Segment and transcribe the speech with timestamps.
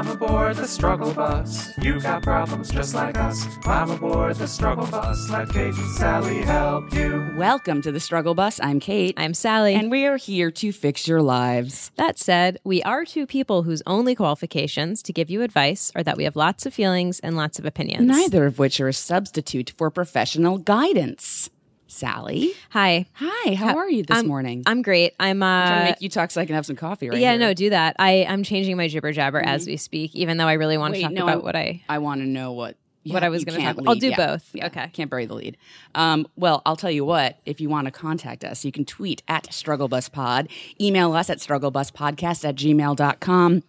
[0.00, 1.76] Climb aboard the struggle bus.
[1.76, 3.44] You got problems just like us.
[3.58, 5.28] Climb aboard the struggle bus.
[5.28, 7.34] Let Kate and Sally help you.
[7.36, 8.58] Welcome to the Struggle Bus.
[8.62, 9.12] I'm Kate.
[9.18, 9.74] I'm Sally.
[9.74, 11.92] and we are here to fix your lives.
[11.96, 16.16] that said, we are two people whose only qualifications to give you advice are that
[16.16, 18.06] we have lots of feelings and lots of opinions.
[18.06, 21.50] Neither of which are a substitute for professional guidance.
[22.00, 22.52] Sally.
[22.70, 23.04] Hi.
[23.14, 24.62] Hi, how are you this I'm- morning?
[24.66, 25.14] I'm great.
[25.20, 27.32] I'm uh trying to make you talk so I can have some coffee right yeah,
[27.32, 27.38] here.
[27.40, 27.94] no, do that.
[27.98, 31.02] I I'm changing my jibber jabber as we speak, even though I really want to
[31.02, 33.76] talk no, about what I I want to know what What I was gonna can't
[33.78, 34.16] talk- I'll do Yeah.
[34.16, 34.48] both.
[34.54, 34.88] Yeah, Okay.
[34.92, 35.56] can't bury the lead.
[35.94, 37.38] Um, well, I'll tell you what.
[37.46, 40.48] If you want to contact us, you can tweet at StruggleBusPod,
[40.80, 43.62] email us at StruggleBusPodcast at gmail.com,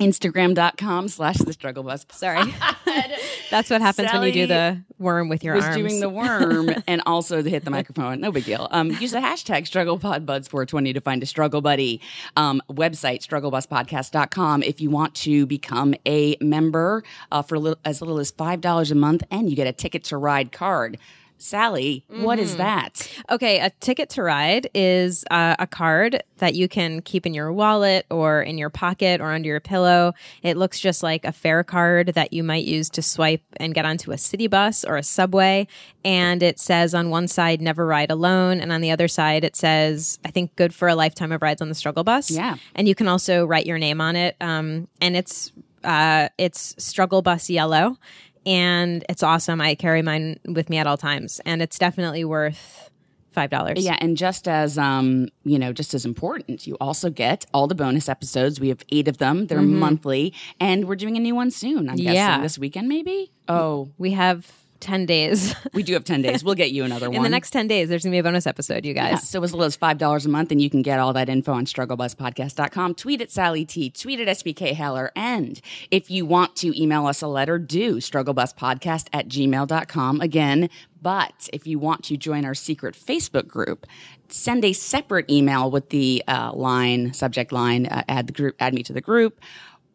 [0.00, 2.06] Instagram.com slash the Struggle Bus.
[2.10, 2.54] sorry.
[3.50, 5.76] That's what happens when you do the worm with your was arms.
[5.76, 8.20] doing the worm and also to hit the microphone.
[8.20, 8.68] No big deal.
[8.70, 12.00] Um, use the hashtag StrugglePodBuds420 to find a struggle buddy.
[12.36, 18.18] Um, website, StruggleBusPodcast.com if you want to become a member uh, for li- as little
[18.18, 20.98] as $5 a month and you get a ticket to ride card.
[21.42, 22.44] Sally, what Mm-hmm.
[22.44, 23.10] is that?
[23.30, 27.52] Okay, a ticket to ride is uh, a card that you can keep in your
[27.52, 30.12] wallet or in your pocket or under your pillow.
[30.42, 33.84] It looks just like a fare card that you might use to swipe and get
[33.84, 35.66] onto a city bus or a subway.
[36.04, 38.60] And it says on one side, never ride alone.
[38.60, 41.60] And on the other side, it says, I think, good for a lifetime of rides
[41.62, 42.30] on the struggle bus.
[42.30, 42.56] Yeah.
[42.74, 44.36] And you can also write your name on it.
[44.40, 45.52] Um, and it's,
[45.84, 47.96] uh, it's struggle bus yellow.
[48.46, 49.60] And it's awesome.
[49.60, 51.40] I carry mine with me at all times.
[51.44, 52.90] And it's definitely worth
[53.32, 53.84] five dollars.
[53.84, 57.74] Yeah, and just as um, you know, just as important, you also get all the
[57.74, 58.58] bonus episodes.
[58.60, 59.46] We have eight of them.
[59.46, 61.88] They're monthly, and we're doing a new one soon.
[61.88, 62.42] I'm guessing Mm-hmm.
[62.42, 63.30] This weekend, maybe.
[63.48, 64.50] Oh, We have
[64.80, 65.54] ten days.
[65.72, 66.42] we do have ten days.
[66.42, 68.46] We'll get you another one In the next ten days, there's gonna be a bonus
[68.46, 69.12] episode, you guys.
[69.12, 71.28] Yeah, so as little as five dollars a month, and you can get all that
[71.28, 72.94] info on strugglebuspodcast.com.
[72.94, 77.22] Tweet at Sally T, tweet at SBK Heller, and if you want to email us
[77.22, 80.20] a letter, do strugglebuspodcast at gmail.com.
[80.20, 80.68] Again,
[81.02, 83.86] but if you want to join our secret Facebook group,
[84.28, 88.74] send a separate email with the uh, line, subject line, uh, add the group, add
[88.74, 89.40] me to the group.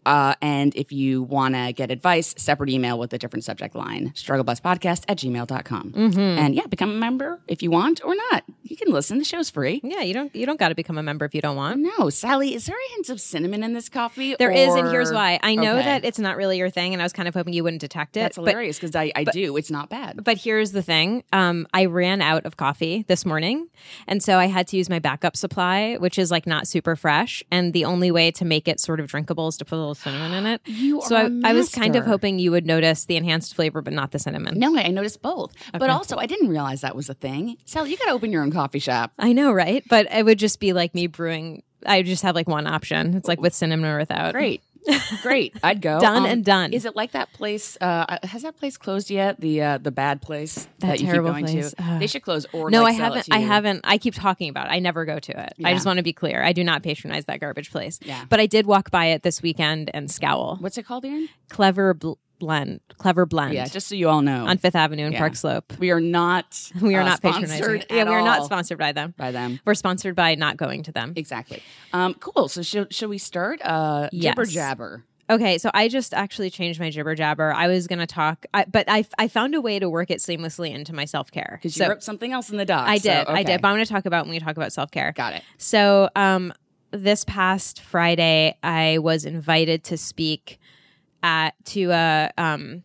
[0.05, 4.11] Uh, and if you want to get advice, separate email with a different subject line,
[4.15, 5.91] strugglebuspodcast at gmail.com.
[5.91, 6.19] Mm-hmm.
[6.19, 8.43] And yeah, become a member if you want or not.
[8.63, 9.17] You can listen.
[9.17, 9.79] The show's free.
[9.83, 11.79] Yeah, you don't you don't got to become a member if you don't want.
[11.79, 14.35] No, Sally, is there a hint of cinnamon in this coffee?
[14.37, 15.39] There is, and here's why.
[15.43, 15.83] I know Okay.
[15.85, 18.17] that it's not really your thing, and I was kind of hoping you wouldn't detect
[18.17, 18.21] it.
[18.21, 19.55] That's hilarious because I, I do.
[19.57, 20.23] It's not bad.
[20.23, 21.23] But here's the thing.
[21.33, 23.67] Um, I ran out of coffee this morning.
[24.07, 27.43] And so I had to use my backup supply, which is like not super fresh.
[27.51, 29.94] And the only way to make it sort of drinkable is to put a little
[29.95, 30.61] cinnamon in it.
[30.65, 33.93] You so I, I was kind of hoping you would notice the enhanced flavor, but
[33.93, 34.59] not the cinnamon.
[34.59, 35.53] No, I noticed both.
[35.73, 37.57] But also, I didn't realize that was a thing.
[37.65, 39.11] Sally, you got to open your own coffee shop.
[39.19, 39.83] I know, right?
[39.89, 41.63] But it would just be like me brewing.
[41.85, 43.15] I just have like one option.
[43.15, 44.33] It's like with cinnamon or without.
[44.33, 44.61] Great.
[45.21, 45.55] Great.
[45.63, 45.95] I'd go.
[45.95, 46.73] Um, Done and done.
[46.73, 47.77] Is it like that place?
[47.81, 49.39] Uh, has that place closed yet?
[49.39, 51.73] The uh, the bad place That you keep going place.
[51.73, 51.97] to?
[51.99, 53.27] They should close or No, like, I haven't.
[53.31, 53.81] I haven't.
[53.83, 54.71] I keep talking about it.
[54.71, 55.53] I never go to it.
[55.63, 56.43] I just want to be clear.
[56.43, 57.99] I do not patronize that garbage place.
[58.01, 58.25] Yeah.
[58.29, 60.57] But I did walk by it this weekend and scowl.
[60.59, 61.29] What's it called again?
[61.49, 62.79] Clever bl- blend.
[62.97, 63.53] Clever blend.
[63.53, 65.19] Yeah, just so you all know, on Fifth Avenue in Yeah.
[65.19, 65.73] Park Slope.
[65.79, 66.71] we are not.
[66.81, 67.57] We are uh, not patronizing.
[67.57, 67.85] sponsored.
[67.89, 69.13] Yeah, we are not sponsored by them.
[69.17, 69.59] by them.
[69.65, 71.13] We're sponsored by not going to them.
[71.15, 71.61] Exactly.
[71.93, 72.47] Um, cool.
[72.47, 73.61] So should, should we start?
[73.63, 74.31] Uh, Yes.
[74.33, 75.03] Jibber jabber.
[75.27, 77.51] Okay, so I just actually changed my jibber jabber.
[77.51, 80.19] I was going to talk, I, but I, I found a way to work it
[80.19, 81.57] seamlessly into my self care.
[81.59, 82.87] Because you So wrote something else in the doc.
[82.87, 83.59] I so, did, I did.
[83.61, 85.11] But I'm going to talk about when we talk about self care.
[85.13, 85.43] Got it.
[85.57, 86.53] So, um,
[86.91, 90.59] this past Friday, I was invited to speak
[91.25, 92.83] at to uh, um,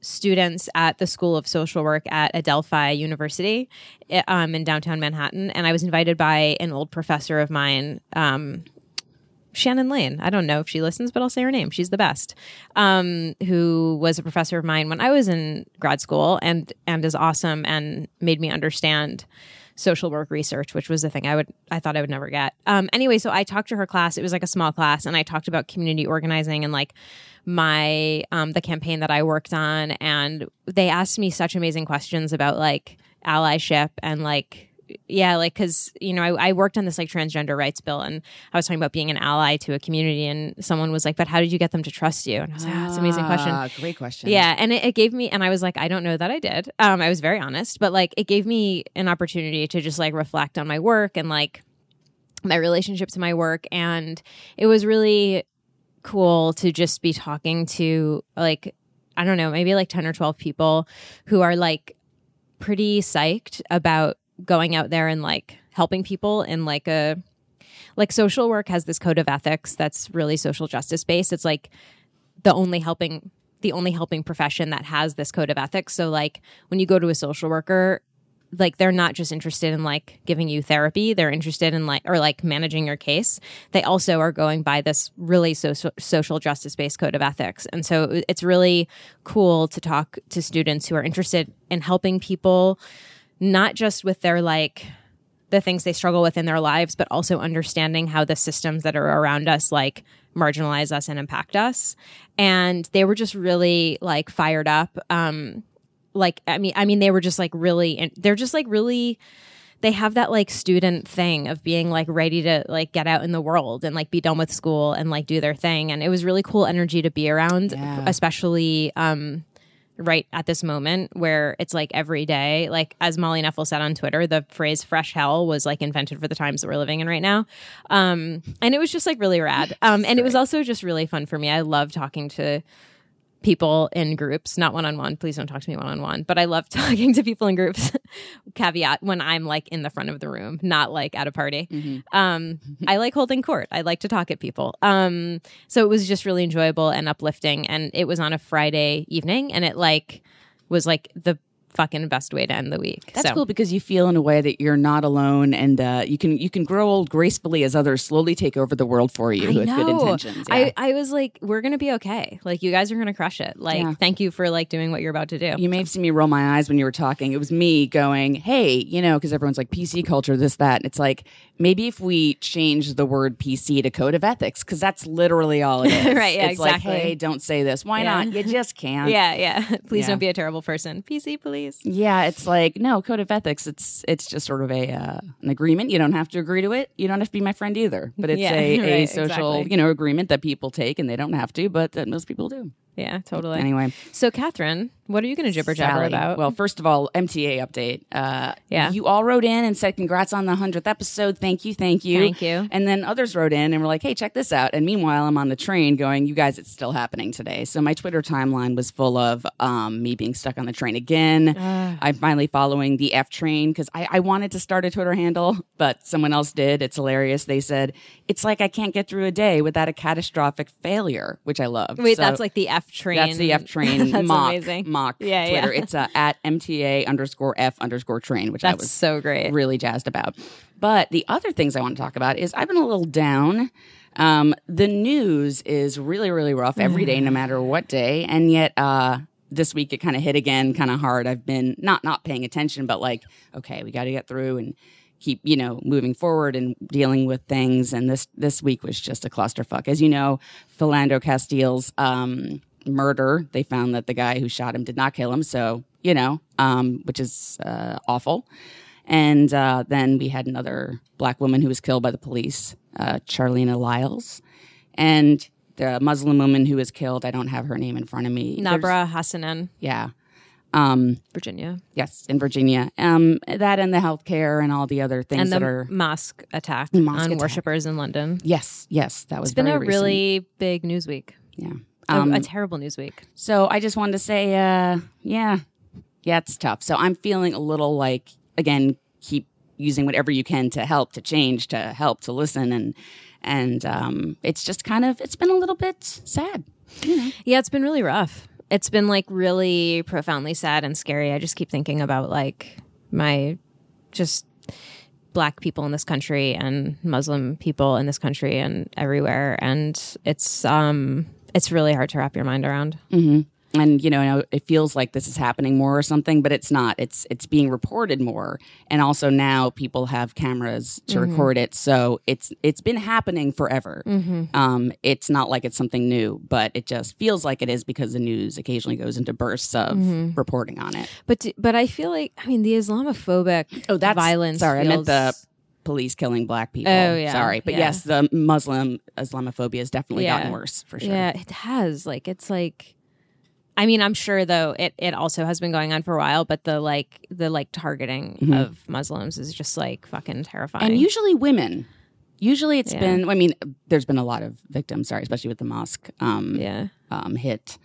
[0.00, 3.68] students at the School of Social Work at Adelphi University
[4.28, 8.00] um, in downtown Manhattan, and I was invited by an old professor of mine.
[8.14, 8.64] Um,
[9.52, 10.20] Shannon Lane.
[10.20, 11.70] I don't know if she listens, but I'll say her name.
[11.70, 12.36] She's the best.
[12.76, 17.04] Um, who was a professor of mine when I was in grad school, and and
[17.04, 19.24] is awesome and made me understand
[19.80, 22.54] social work research, which was the thing I would I thought I would never get.
[22.66, 24.18] Um, anyway, so I talked to her class.
[24.18, 26.94] It was like a small class, and I talked about community organizing and like
[27.46, 32.32] my um, the campaign that I worked on, and they asked me such amazing questions
[32.32, 34.69] about like allyship and like
[35.08, 38.22] yeah, like because you know I, I worked on this like transgender rights bill, and
[38.52, 41.28] I was talking about being an ally to a community, and someone was like, "But
[41.28, 43.00] how did you get them to trust you?" And I was like, "Ah, "That's an
[43.00, 44.30] amazing question." Ah, Great question.
[44.30, 46.38] Yeah, and it, it gave me, and I was like, I don't know that I
[46.38, 46.70] did.
[46.78, 50.14] Um, I was very honest, but like it gave me an opportunity to just like
[50.14, 51.62] reflect on my work and like
[52.42, 54.20] my relationship to my work, and
[54.56, 55.44] it was really
[56.02, 58.74] cool to just be talking to like
[59.16, 60.88] I don't know, maybe like ten or twelve people
[61.26, 61.96] who are like
[62.58, 67.16] pretty psyched about going out there and like helping people in like a
[67.96, 71.32] like social work has this code of ethics that's really social justice based.
[71.32, 71.70] It's like
[72.42, 75.94] the only helping the only helping profession that has this code of ethics.
[75.94, 78.00] So like when you go to a social worker,
[78.58, 82.18] like they're not just interested in like giving you therapy they're interested in like or
[82.18, 83.38] like managing your case
[83.72, 87.86] they also are going by this really social social justice based code of ethics and
[87.86, 88.88] so it's really
[89.24, 92.78] cool to talk to students who are interested in helping people
[93.40, 94.84] not just with their like
[95.50, 98.94] the things they struggle with in their lives but also understanding how the systems that
[98.94, 100.04] are around us like
[100.36, 101.96] marginalize us and impact us.
[102.38, 104.96] And they were just really like fired up.
[105.10, 105.64] Um
[106.12, 109.16] like i mean i mean they were just like really they're just like really
[109.80, 113.30] they have that like student thing of being like ready to like get out in
[113.32, 115.90] the world and like be done with school and like do their thing.
[115.90, 118.04] And it was really cool energy to be around Yeah.
[118.06, 119.44] especially um
[120.00, 122.68] right at this moment where it's like every day.
[122.70, 126.28] Like as molly knefel said on twitter the phrase fresh hell was like invented for
[126.28, 127.46] the times that we're living in right now.
[127.90, 129.76] Um and it was just like really rad.
[129.82, 131.48] Um and it was also just really fun for me.
[131.50, 132.62] I love talking to
[133.42, 135.16] people in groups, not one on one.
[135.16, 136.22] Please don't talk to me one on one.
[136.22, 137.92] But I love talking to people in groups.
[138.54, 141.68] Caveat when I'm like in the front of the room, not like at a party.
[141.70, 142.16] Mm-hmm.
[142.16, 143.68] Um, I like holding court.
[143.70, 144.74] I like to talk at people.
[144.82, 147.66] Um, so it was just really enjoyable and uplifting.
[147.66, 150.22] And it was on a Friday evening, and it like
[150.68, 151.38] was like the
[151.74, 153.12] fucking best way to end the week.
[153.14, 156.04] That's So- cool because you feel in a way that you're not alone, and uh,
[156.06, 159.32] you can you can grow old gracefully as others slowly take over the world for
[159.32, 160.00] you I with good know.
[160.12, 160.46] intentions.
[160.48, 160.54] Yeah.
[160.54, 162.40] I, I was like, we're gonna be okay.
[162.44, 163.58] Like you guys are gonna crush it.
[163.58, 163.94] Like Yeah.
[163.94, 165.54] thank you for like doing what you're about to do.
[165.58, 167.32] you may have seen me roll my eyes when you were talking.
[167.32, 170.76] It was me going, "Hey, you know," because everyone's like PC culture, this, that.
[170.76, 171.24] And it's like
[171.58, 175.82] maybe if we change the word PC to code of ethics, because that's literally all
[175.82, 176.14] it is.
[176.14, 176.98] Right, yeah, it's like, exactly.
[177.00, 177.84] hey, don't say this.
[177.84, 178.24] Why Yeah.
[178.24, 178.32] not?
[178.32, 179.10] You just can't.
[179.10, 179.76] yeah, yeah.
[179.88, 181.02] Please don't be a terrible person.
[181.02, 181.59] PC, please.
[181.82, 183.66] Yeah, it's like no code of ethics.
[183.66, 185.90] It's it's just sort of a uh, an agreement.
[185.90, 186.90] You don't have to agree to it.
[186.96, 188.12] You don't have to be my friend either.
[188.18, 189.70] But it's Yeah, a, a right, social exactly.
[189.70, 192.48] you know agreement that people take, and they don't have to, but that most people
[192.48, 192.70] do.
[192.96, 193.58] Yeah, totally.
[193.58, 196.36] Anyway, So, Katharine, what are you going to jibber jabber about?
[196.38, 198.02] Well, first of all, MTA update.
[198.12, 198.90] Uh, Yeah.
[198.90, 201.38] you all wrote in and said congrats on the hundredth episode.
[201.38, 202.68] Thank you, thank you, Thank you.
[202.70, 205.38] And then others wrote in and were like, "Hey, check this out." And meanwhile, I'm
[205.38, 208.90] on the train going, "You guys, it's still happening today." So my Twitter timeline was
[208.90, 211.56] full of um, me being stuck on the train again.
[212.02, 215.56] I'm finally following the F train because I, I wanted to start a Twitter handle,
[215.78, 216.82] but someone else did.
[216.82, 217.44] It's hilarious.
[217.46, 217.94] They said
[218.28, 221.98] it's like I can't get through a day without a catastrophic failure, which I love.
[221.98, 223.16] Wait, So- that's like the F train.
[223.16, 224.90] that's the F train That's mock amazing.
[224.90, 225.50] mock Yeah, yeah.
[225.60, 225.72] Twitter.
[225.72, 229.52] It's uh, at MTA underscore F underscore train, which I was so great.
[229.52, 230.36] really jazzed about.
[230.78, 233.70] But the other things I want to talk about is I've been a little down.
[234.16, 238.72] Um, the news is really, really rough every day, no matter what day, and yet
[238.76, 239.18] uh,
[239.50, 241.26] this week it kind of hit again, kind of hard.
[241.26, 243.22] I've been not not paying attention, but like,
[243.54, 244.74] okay, we got to get through and
[245.20, 247.92] keep you know moving forward and dealing with things.
[247.92, 250.40] And this this week was just a clusterfuck, as you know.
[250.78, 255.32] Philando Castile's um, murder, they found that the guy who shot him did not kill
[255.32, 258.46] him, so you know, um, which is uh, awful.
[259.06, 263.18] And uh, then we had another black woman who was killed by the police, uh,
[263.26, 264.40] Charleena Lyles.
[264.94, 268.32] And the Muslim woman who was killed, I don't have her name in front of
[268.32, 268.58] me.
[268.60, 270.10] Nabra Hassanen, Yeah.
[270.72, 271.80] Um, Virginia.
[271.94, 272.90] yes, in Virginia.
[272.96, 275.86] Um, that and the healthcare and all the other things And that the are.
[275.90, 277.40] mosque attack Mosque on attack.
[277.40, 278.38] worshippers in London.
[278.44, 279.88] Yes, yes, that was It's been a recent.
[279.88, 281.34] really big news week.
[281.56, 281.72] Yeah.
[282.10, 283.22] A- Um, a, terrible news week.
[283.34, 285.60] So I just wanted to say, uh, yeah,
[286.22, 286.82] yeah, it's tough.
[286.82, 289.46] So I'm feeling a little like, again, keep
[289.76, 292.94] using whatever you can to help, to change, to help, to listen, and
[293.42, 296.64] and um, it's just kind of it's been a little bit sad.
[297.44, 298.46] Yeah, it's been really rough.
[298.70, 301.32] It's been like really profoundly sad and scary.
[301.32, 302.76] I just keep thinking about like
[303.10, 303.56] my
[304.12, 304.44] just
[305.32, 310.64] black people in this country and Muslim people in this country and everywhere and it's
[310.64, 312.98] um it's really hard to wrap your mind around.
[313.10, 313.40] Mm-hmm.
[313.72, 316.96] And you know, it feels like this is happening more or something, but it's not.
[316.98, 321.30] It's it's being reported more, and also now people have cameras to mm-hmm.
[321.30, 324.02] record it, so it's it's been happening forever.
[324.06, 324.46] Mm-hmm.
[324.54, 328.12] Um, it's not like it's something new, but it just feels like it is because
[328.12, 331.08] the news occasionally goes into bursts of reporting on it.
[331.26, 335.06] But but I feel like I mean the Islamophobic Oh, that's violence Sorry, I meant
[335.06, 335.32] the
[335.90, 336.92] police killing black people.
[336.92, 337.80] Oh, yeah, sorry, but yeah.
[337.80, 340.38] yes, the Muslim Islamophobia has definitely Yeah.
[340.38, 341.08] gotten worse for sure.
[341.10, 342.06] Yeah, it has.
[342.06, 342.94] Like it's like
[343.76, 346.44] I mean, I'm sure though it, it also has been going on for a while,
[346.44, 350.82] but the like the like targeting of Muslims is just like fucking terrifying.
[350.84, 350.92] Mm-hmm.
[350.92, 351.86] and usually women.
[352.42, 353.00] Usually, it's Yeah.
[353.00, 353.28] been.
[353.28, 353.52] I mean,
[353.88, 355.08] there's been a lot of victims.
[355.08, 356.86] Sorry, especially with the mosque um, yeah.
[357.10, 357.78] um, hit.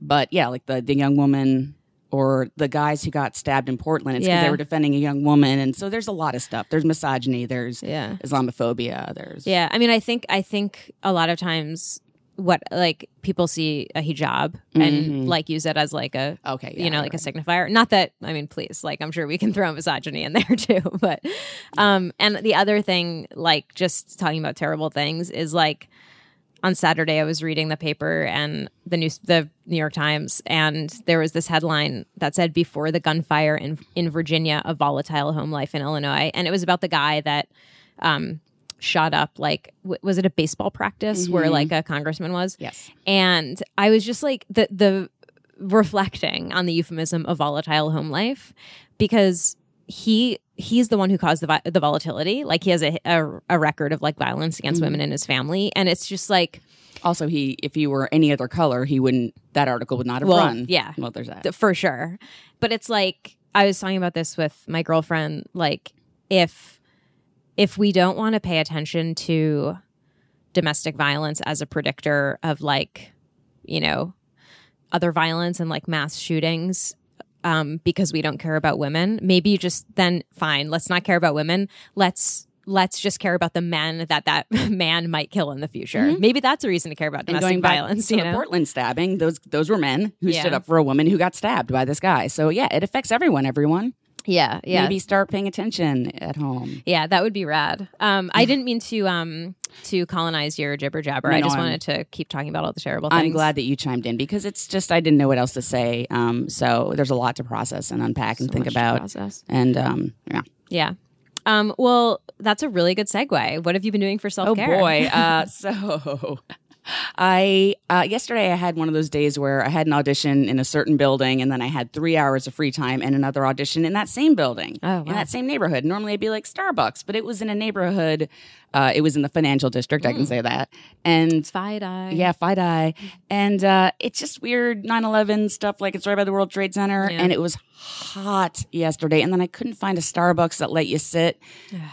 [0.00, 1.74] But yeah, like the the young woman
[2.10, 4.16] or the guys who got stabbed in Portland.
[4.18, 6.66] It's because they were defending a young woman, and so there's a lot of stuff.
[6.70, 7.46] There's misogyny.
[7.46, 8.16] There's Yeah.
[8.24, 9.14] Islamophobia.
[9.14, 12.00] There's Yeah, I mean, I think I think a lot of times
[12.36, 16.84] what like people see a hijab and like use it as like a Okay, yeah,
[16.84, 19.36] you know right, like a signifier not that i mean please like i'm sure we
[19.36, 21.20] can throw misogyny in there too but
[21.78, 25.88] um and the other thing like just talking about terrible things is like
[26.62, 30.90] on saturday i was reading the paper and the news the new york times and
[31.06, 35.50] there was this headline that said before the gunfire in in virginia a volatile home
[35.50, 36.30] life in illinois.
[36.34, 37.48] And it was about the guy that
[38.00, 38.40] um
[38.80, 42.56] shot up like w- was it a baseball practice where like a congressman was?
[42.60, 42.90] Yes.
[43.06, 45.10] and I was just like the the
[45.58, 48.52] reflecting on the euphemism of volatile home life
[48.96, 49.56] because
[49.88, 52.44] he he's the one who caused the vi- the volatility.
[52.44, 55.04] Like he has a, a a record of like violence against women mm.
[55.04, 56.60] in his family, and it's just like
[57.02, 59.34] Also, he if he were any other color, he wouldn't.
[59.54, 60.66] That article would not have Well, run.
[60.68, 60.92] yeah.
[60.98, 61.54] Well, there's that.
[61.54, 62.18] for sure.
[62.60, 65.46] But it's like I was talking about this with my girlfriend.
[65.54, 65.92] Like
[66.28, 66.78] if
[67.56, 69.78] if we don't want to pay attention to
[70.52, 73.12] domestic violence as a predictor of like
[73.64, 74.12] you know
[74.92, 76.94] other violence and like mass shootings
[77.48, 81.16] um, because we don't care about women maybe you just then fine let's not care
[81.16, 85.60] about women let's let's just care about the men that that man might kill in
[85.60, 88.68] the future maybe that's a reason to care about domestic violence you the know Portland
[88.68, 90.40] stabbing, those those were men who Yeah.
[90.40, 92.26] stood up for a woman who got stabbed by this guy.
[92.26, 93.46] So yeah, it affects everyone.
[93.46, 93.94] Everyone.
[94.28, 96.82] Yeah yeah Maybe start paying attention at home.
[96.86, 97.88] Yeah, that would be rad.
[97.98, 99.54] Um, I didn't mean to um
[99.84, 101.30] to colonize your jibber jabber.
[101.30, 103.20] No, I just I'm- wanted to keep talking about all the terrible things.
[103.22, 105.62] I'm glad that you chimed in because it's just I didn't know what else to
[105.62, 106.06] say.
[106.10, 108.98] Um, so there's a lot to process and unpack and think about.
[108.98, 109.42] process.
[109.48, 110.42] And um, yeah.
[110.68, 110.92] Yeah.
[111.46, 113.64] Um, well, that's a really good segue.
[113.64, 114.74] What have you been doing for self care?
[114.76, 115.08] Oh boy.
[115.12, 116.38] Uh, so
[117.16, 120.58] I uh, yesterday I had one of those days where I had an audition in
[120.58, 123.84] a certain building, and then I had three hours of free time and another audition
[123.84, 125.84] in that same building, Oh, in that same neighborhood.
[125.84, 128.28] Normally I'd be like Starbucks, but it was in a neighborhood.
[128.74, 130.04] Uh, it was in the financial district.
[130.04, 130.68] I can say that.
[131.02, 132.10] And eye.
[132.12, 132.94] yeah, FIDI.
[133.30, 135.80] And uh, it's just weird 9 11 stuff.
[135.80, 137.08] Like it's right by the World Trade Center.
[137.10, 137.22] Yeah.
[137.22, 139.22] And it was hot yesterday.
[139.22, 141.40] And then I couldn't find a Starbucks that let you sit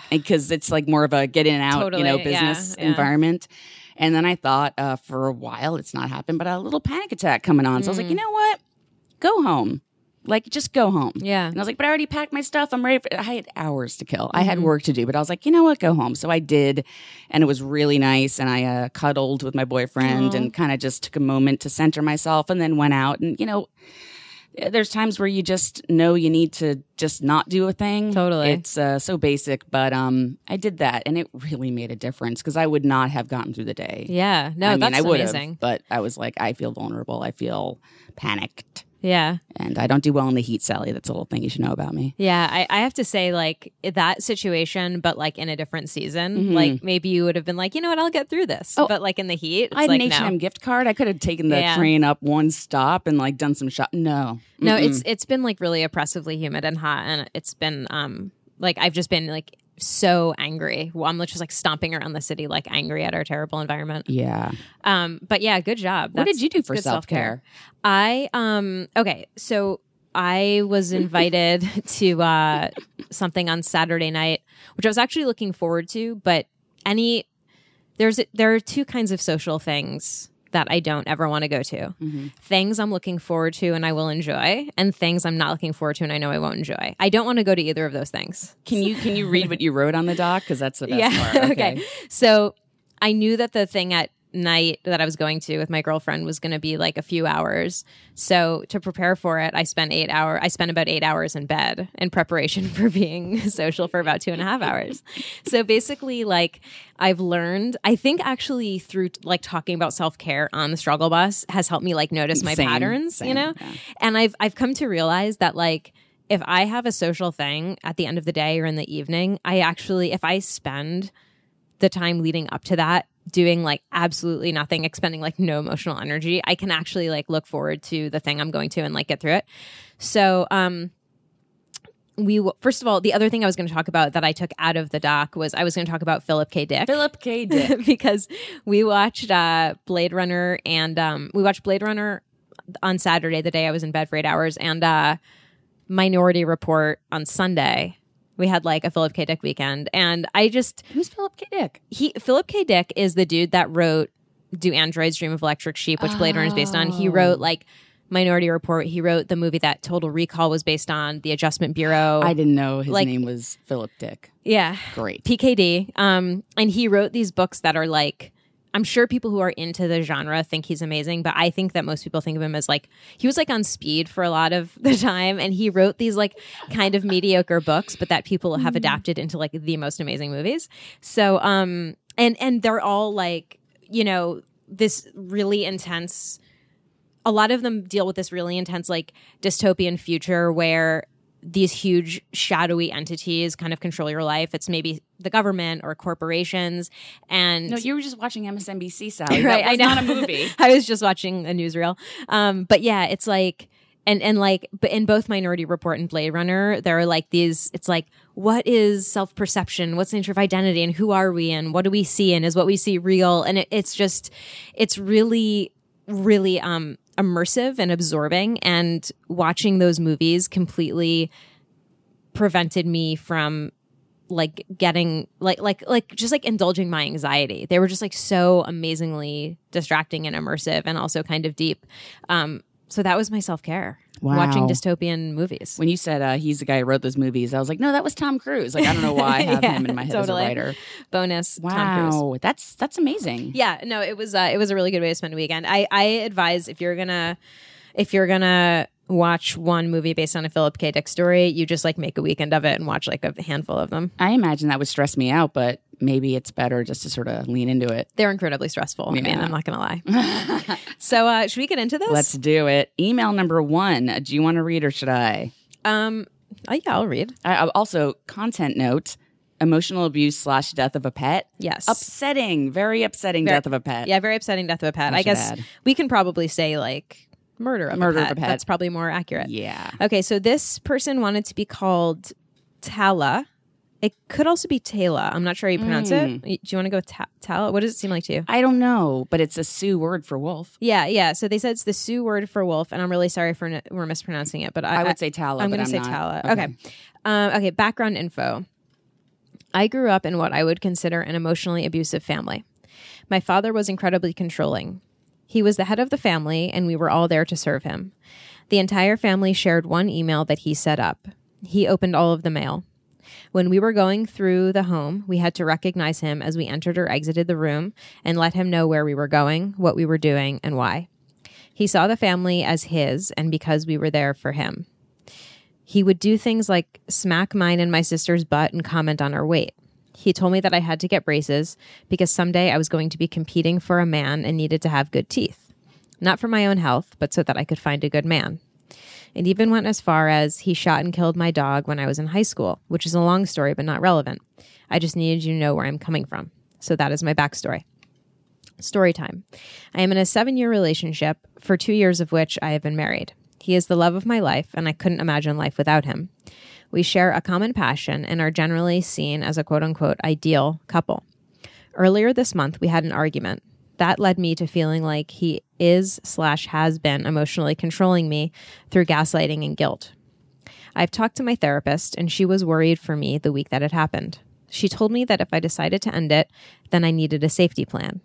[0.09, 2.75] because it's like more of a get in and out, you know, Totally, yeah, business
[2.77, 2.85] yeah.
[2.89, 3.47] environment.
[3.95, 7.11] And then I thought uh, for a while, it's not happened, but a little panic
[7.11, 7.81] attack coming on.
[7.83, 8.11] So I was like, Mm.
[8.11, 8.59] you know what?
[9.19, 9.81] Go home.
[10.27, 11.11] Like, just go home.
[11.17, 11.47] Yeah.
[11.47, 12.73] And I was like, but I already packed my stuff.
[12.73, 12.97] I'm ready.
[12.97, 14.31] For, I had hours to kill.
[14.33, 14.49] I Mm-hmm.
[14.49, 15.77] had work to do, but I was like, you know what?
[15.79, 16.15] Go home.
[16.15, 16.83] So I did.
[17.29, 18.39] And it was really nice.
[18.39, 21.69] And I uh, cuddled with my boyfriend and kind of just took a moment to
[21.69, 23.19] center myself and then went out.
[23.19, 23.67] And, you know,
[24.69, 28.13] there's times where you just know you need to just not do a thing.
[28.13, 28.51] Totally.
[28.51, 32.41] It's uh, so basic, but um, I did that and it really made a difference
[32.41, 34.05] because I would not have gotten through the day.
[34.09, 34.51] Yeah.
[34.55, 35.49] No, I mean, that's I would amazing.
[35.51, 37.21] have, but I was like, I feel vulnerable.
[37.21, 37.79] I feel
[38.15, 38.84] panicked.
[39.01, 39.37] Yeah.
[39.57, 40.91] And I don't do well in the heat, Sally.
[40.91, 42.15] That's a little thing you should know about me.
[42.17, 46.37] Yeah, I, I have to say, like that situation, but like in a different season,
[46.37, 46.53] Mm-hmm.
[46.53, 48.75] like maybe you would have been like, you know what, I'll get through this.
[48.77, 50.87] Oh, but like in the heat, it's I had like an H&M no, gift card.
[50.87, 51.75] I could have taken the Yeah.
[51.75, 53.89] train up one stop and like done some shop.
[53.93, 54.83] No, no, Mm-mm.
[54.89, 58.93] it's it's been like really oppressively humid and hot, and it's been um like I've
[58.93, 60.91] just been like so angry.
[60.93, 64.09] Well, I'm just like stomping around the city, like angry at our terrible environment.
[64.09, 64.51] yeah.
[64.83, 66.11] Um, but yeah, good job.
[66.13, 67.41] What did you do for self care?
[67.83, 69.81] I um okay, so
[70.13, 72.69] I was invited to uh
[73.11, 74.41] something on Saturday night,
[74.75, 76.47] which I was actually looking forward to, but
[76.85, 77.27] any
[77.97, 81.61] there's there are two kinds of social things that I don't ever want to go
[81.61, 81.77] to.
[81.77, 82.27] Mm-hmm.
[82.41, 85.97] Things I'm looking forward to and I will enjoy, and things I'm not looking forward
[85.97, 86.95] to and I know I won't enjoy.
[86.99, 88.55] I don't want to go to either of those things.
[88.65, 90.43] Can you can you read what you wrote on the doc?
[90.43, 91.31] Because that's the best yeah.
[91.31, 91.51] part.
[91.51, 91.83] okay.
[92.09, 92.55] So
[93.01, 96.25] I knew that the thing at night that I was going to with my girlfriend
[96.25, 97.83] was going to be like a few hours.
[98.13, 100.39] So to prepare for it, I spent eight hour.
[100.41, 104.31] I spent about eight hours in bed in preparation for being social for about two
[104.31, 105.03] and a half hours.
[105.45, 106.59] So basically, like
[106.99, 111.45] I've learned, I think actually through like talking about self care on the struggle bus
[111.49, 113.21] has helped me like notice my Same, patterns.
[113.21, 113.71] you know, yeah.
[114.01, 115.93] and I've I've come to realize that like
[116.29, 118.93] if I have a social thing at the end of the day or in the
[118.95, 121.11] evening, I actually if I spend
[121.79, 126.41] the time leading up to that doing like absolutely nothing expending like no emotional energy
[126.45, 129.19] i can actually like look forward to the thing i'm going to and like get
[129.19, 129.45] through it
[129.97, 130.91] so um
[132.17, 134.23] we w- first of all the other thing i was going to talk about that
[134.23, 136.65] i took out of the doc was i was going to talk about philip k
[136.65, 137.45] dick Philip K.
[137.45, 137.83] Dick.
[137.85, 138.27] because
[138.65, 142.21] we watched uh blade runner and um we watched blade runner
[142.83, 145.17] on saturday the day i was in bed for eight hours and uh
[145.87, 147.97] minority report on sunday
[148.37, 151.45] we had like a philip k dick weekend and i just Who's Philip K.
[151.51, 151.81] Dick?
[151.89, 152.63] he Philip K.
[152.63, 154.09] Dick is the dude that wrote
[154.57, 156.89] Do Androids Dream of Electric Sheep, which Blade Runner is based on.
[156.91, 157.65] He wrote like
[158.09, 158.85] Minority Report.
[158.85, 162.21] He wrote the movie that Total Recall was based on, The Adjustment Bureau.
[162.23, 164.31] I didn't know his Like- name was Philip Dick.
[164.43, 164.77] yeah.
[164.93, 165.23] Great.
[165.23, 165.89] PKD.
[165.97, 168.31] Um, and he wrote these books that are like
[168.75, 171.85] I'm sure people who are into the genre think he's amazing, but I think that
[171.85, 174.51] most people think of him as like he was like on speed for a lot
[174.51, 176.37] of the time and he wrote these like
[176.71, 180.67] kind of mediocre books, but that people have adapted into like the most amazing movies.
[180.99, 186.39] So um and and they're all like, you know, this really intense
[187.25, 191.05] a lot of them deal with this really intense like dystopian future where
[191.47, 194.55] these huge shadowy entities kind of control your life.
[194.55, 196.89] It's maybe the government or corporations.
[197.29, 199.43] And No, you were just watching MSNBC, Sally.
[199.45, 199.85] right, That was I know.
[199.85, 200.47] not a movie.
[200.59, 201.97] I was just watching a newsreel.
[202.29, 203.69] Um, but yeah, it's like
[204.07, 207.69] and and like but in both Minority Report and Blade Runner, there are like these
[207.73, 209.95] it's like what is self perception?
[209.97, 212.43] What's the nature of identity and who are we and what do we see and
[212.43, 213.43] is what we see real?
[213.43, 214.31] And it, it's just
[214.73, 215.71] it's really
[216.07, 221.31] really um immersive and absorbing and watching those movies completely
[222.33, 223.71] prevented me from
[224.27, 227.65] like getting like like like just like indulging my anxiety.
[227.67, 231.85] They were just like so amazingly distracting and immersive and also kind of deep.
[232.27, 233.99] Um so that was my self-care.
[234.21, 234.37] Wow.
[234.37, 235.75] Watching dystopian movies.
[235.77, 237.91] When you said uh, he's the guy who wrote those movies, I was like, no,
[237.91, 238.73] that was Tom Cruise.
[238.73, 240.43] Like, I don't know why I have Yeah, him in my head totally.
[240.43, 240.75] as a writer.
[241.11, 242.15] Bonus Tom Cruise.
[242.21, 243.51] Wow, that's that's amazing.
[243.53, 245.67] Yeah, no, it was uh, it was a really good way to spend a weekend.
[245.67, 247.37] I I advise if you're gonna
[247.93, 250.91] if you're gonna watch one movie based on a Philip K.
[250.91, 253.77] Dick story, you just like make a weekend of it and watch like a handful
[253.77, 254.11] of them.
[254.17, 257.47] I imagine that would stress me out, but maybe it's better just to sort of
[257.47, 258.09] lean into it.
[258.15, 259.09] They're incredibly stressful.
[259.09, 260.77] I mean, I'm not gonna lie.
[260.97, 262.09] so uh, should we get into this?
[262.09, 262.91] Let's do it.
[262.99, 264.05] Email number one.
[264.23, 265.51] Do you want to read or should I?
[265.83, 266.25] Um,
[266.67, 267.33] oh, yeah, I'll read.
[267.43, 269.17] I also content note:
[269.61, 271.49] emotional abuse slash death of a pet.
[271.59, 271.87] Yes.
[271.87, 274.07] Upsetting, very upsetting Very- death of a pet.
[274.07, 275.13] Yeah, very upsetting death of a pet.
[275.13, 275.65] I I, guess add.
[275.83, 278.49] we can probably say like murder of Murder a of a pet.
[278.49, 279.49] That's probably more accurate.
[279.49, 279.91] Yeah.
[280.01, 282.31] Okay, so this person wanted to be called
[282.81, 283.47] Tala.
[284.05, 285.31] It could also be Tala.
[285.33, 286.35] I'm not sure how you pronounce Mm.
[286.45, 286.61] it.
[286.63, 287.71] Do you want to go with Ta- Tala?
[287.71, 288.43] What does it seem like to you?
[288.47, 290.77] I don't know, but it's a Sioux word for wolf.
[290.79, 291.33] Yeah, yeah.
[291.33, 293.81] So they said it's the Sioux word for wolf, and I'm really sorry for n-
[293.89, 295.63] we're mispronouncing it, but I, I would say Tala.
[295.63, 296.07] I'm going to say not.
[296.07, 296.41] Tala.
[296.53, 296.67] Okay.
[297.25, 297.69] Um, okay.
[297.71, 298.65] Background info.
[299.73, 302.63] I grew up in what I would consider an emotionally abusive family.
[303.29, 305.01] My father was incredibly controlling.
[305.47, 308.11] He was the head of the family, and we were all there to serve him.
[308.69, 311.27] The entire family shared one email that he set up.
[311.65, 312.83] He opened all of the mail.
[313.55, 316.97] When we were going through the home, we had to recognize him as we entered
[316.97, 317.93] or exited the room
[318.25, 321.07] and let him know where we were going, what we were doing, and why.
[321.73, 324.87] He saw the family as his, and because we were there for him.
[325.85, 329.45] He would do things like smack mine and my sister's butt and comment on our
[329.45, 329.73] weight.
[330.17, 331.77] He told me that I had to get braces
[332.09, 335.11] because someday I was going to be competing for a man and needed to have
[335.11, 335.71] good teeth.
[336.19, 338.59] Not for my own health, but so that I could find a good man.
[339.35, 342.17] It even went as far as he shot and killed my dog when I was
[342.17, 344.41] in high school, which is a long story but not relevant.
[344.89, 346.51] I just needed you to know where I'm coming from.
[346.79, 347.83] So that is my backstory.
[348.79, 349.43] Story time.
[349.93, 352.95] I am in a seven year relationship, for two years of which I have been
[352.95, 353.33] married.
[353.59, 356.29] He is the love of my life, and I couldn't imagine life without him.
[356.91, 361.23] We share a common passion and are generally seen as a quote unquote ideal couple.
[361.95, 363.63] Earlier this month, we had an argument.
[363.97, 368.51] That led me to feeling like he is slash has been emotionally controlling me
[368.91, 370.13] through gaslighting and guilt.
[370.95, 373.91] I've talked to my therapist, and she was worried for me the week that it
[373.91, 374.39] happened.
[374.69, 376.49] She told me that if I decided to end it,
[376.89, 378.21] then I needed a safety plan.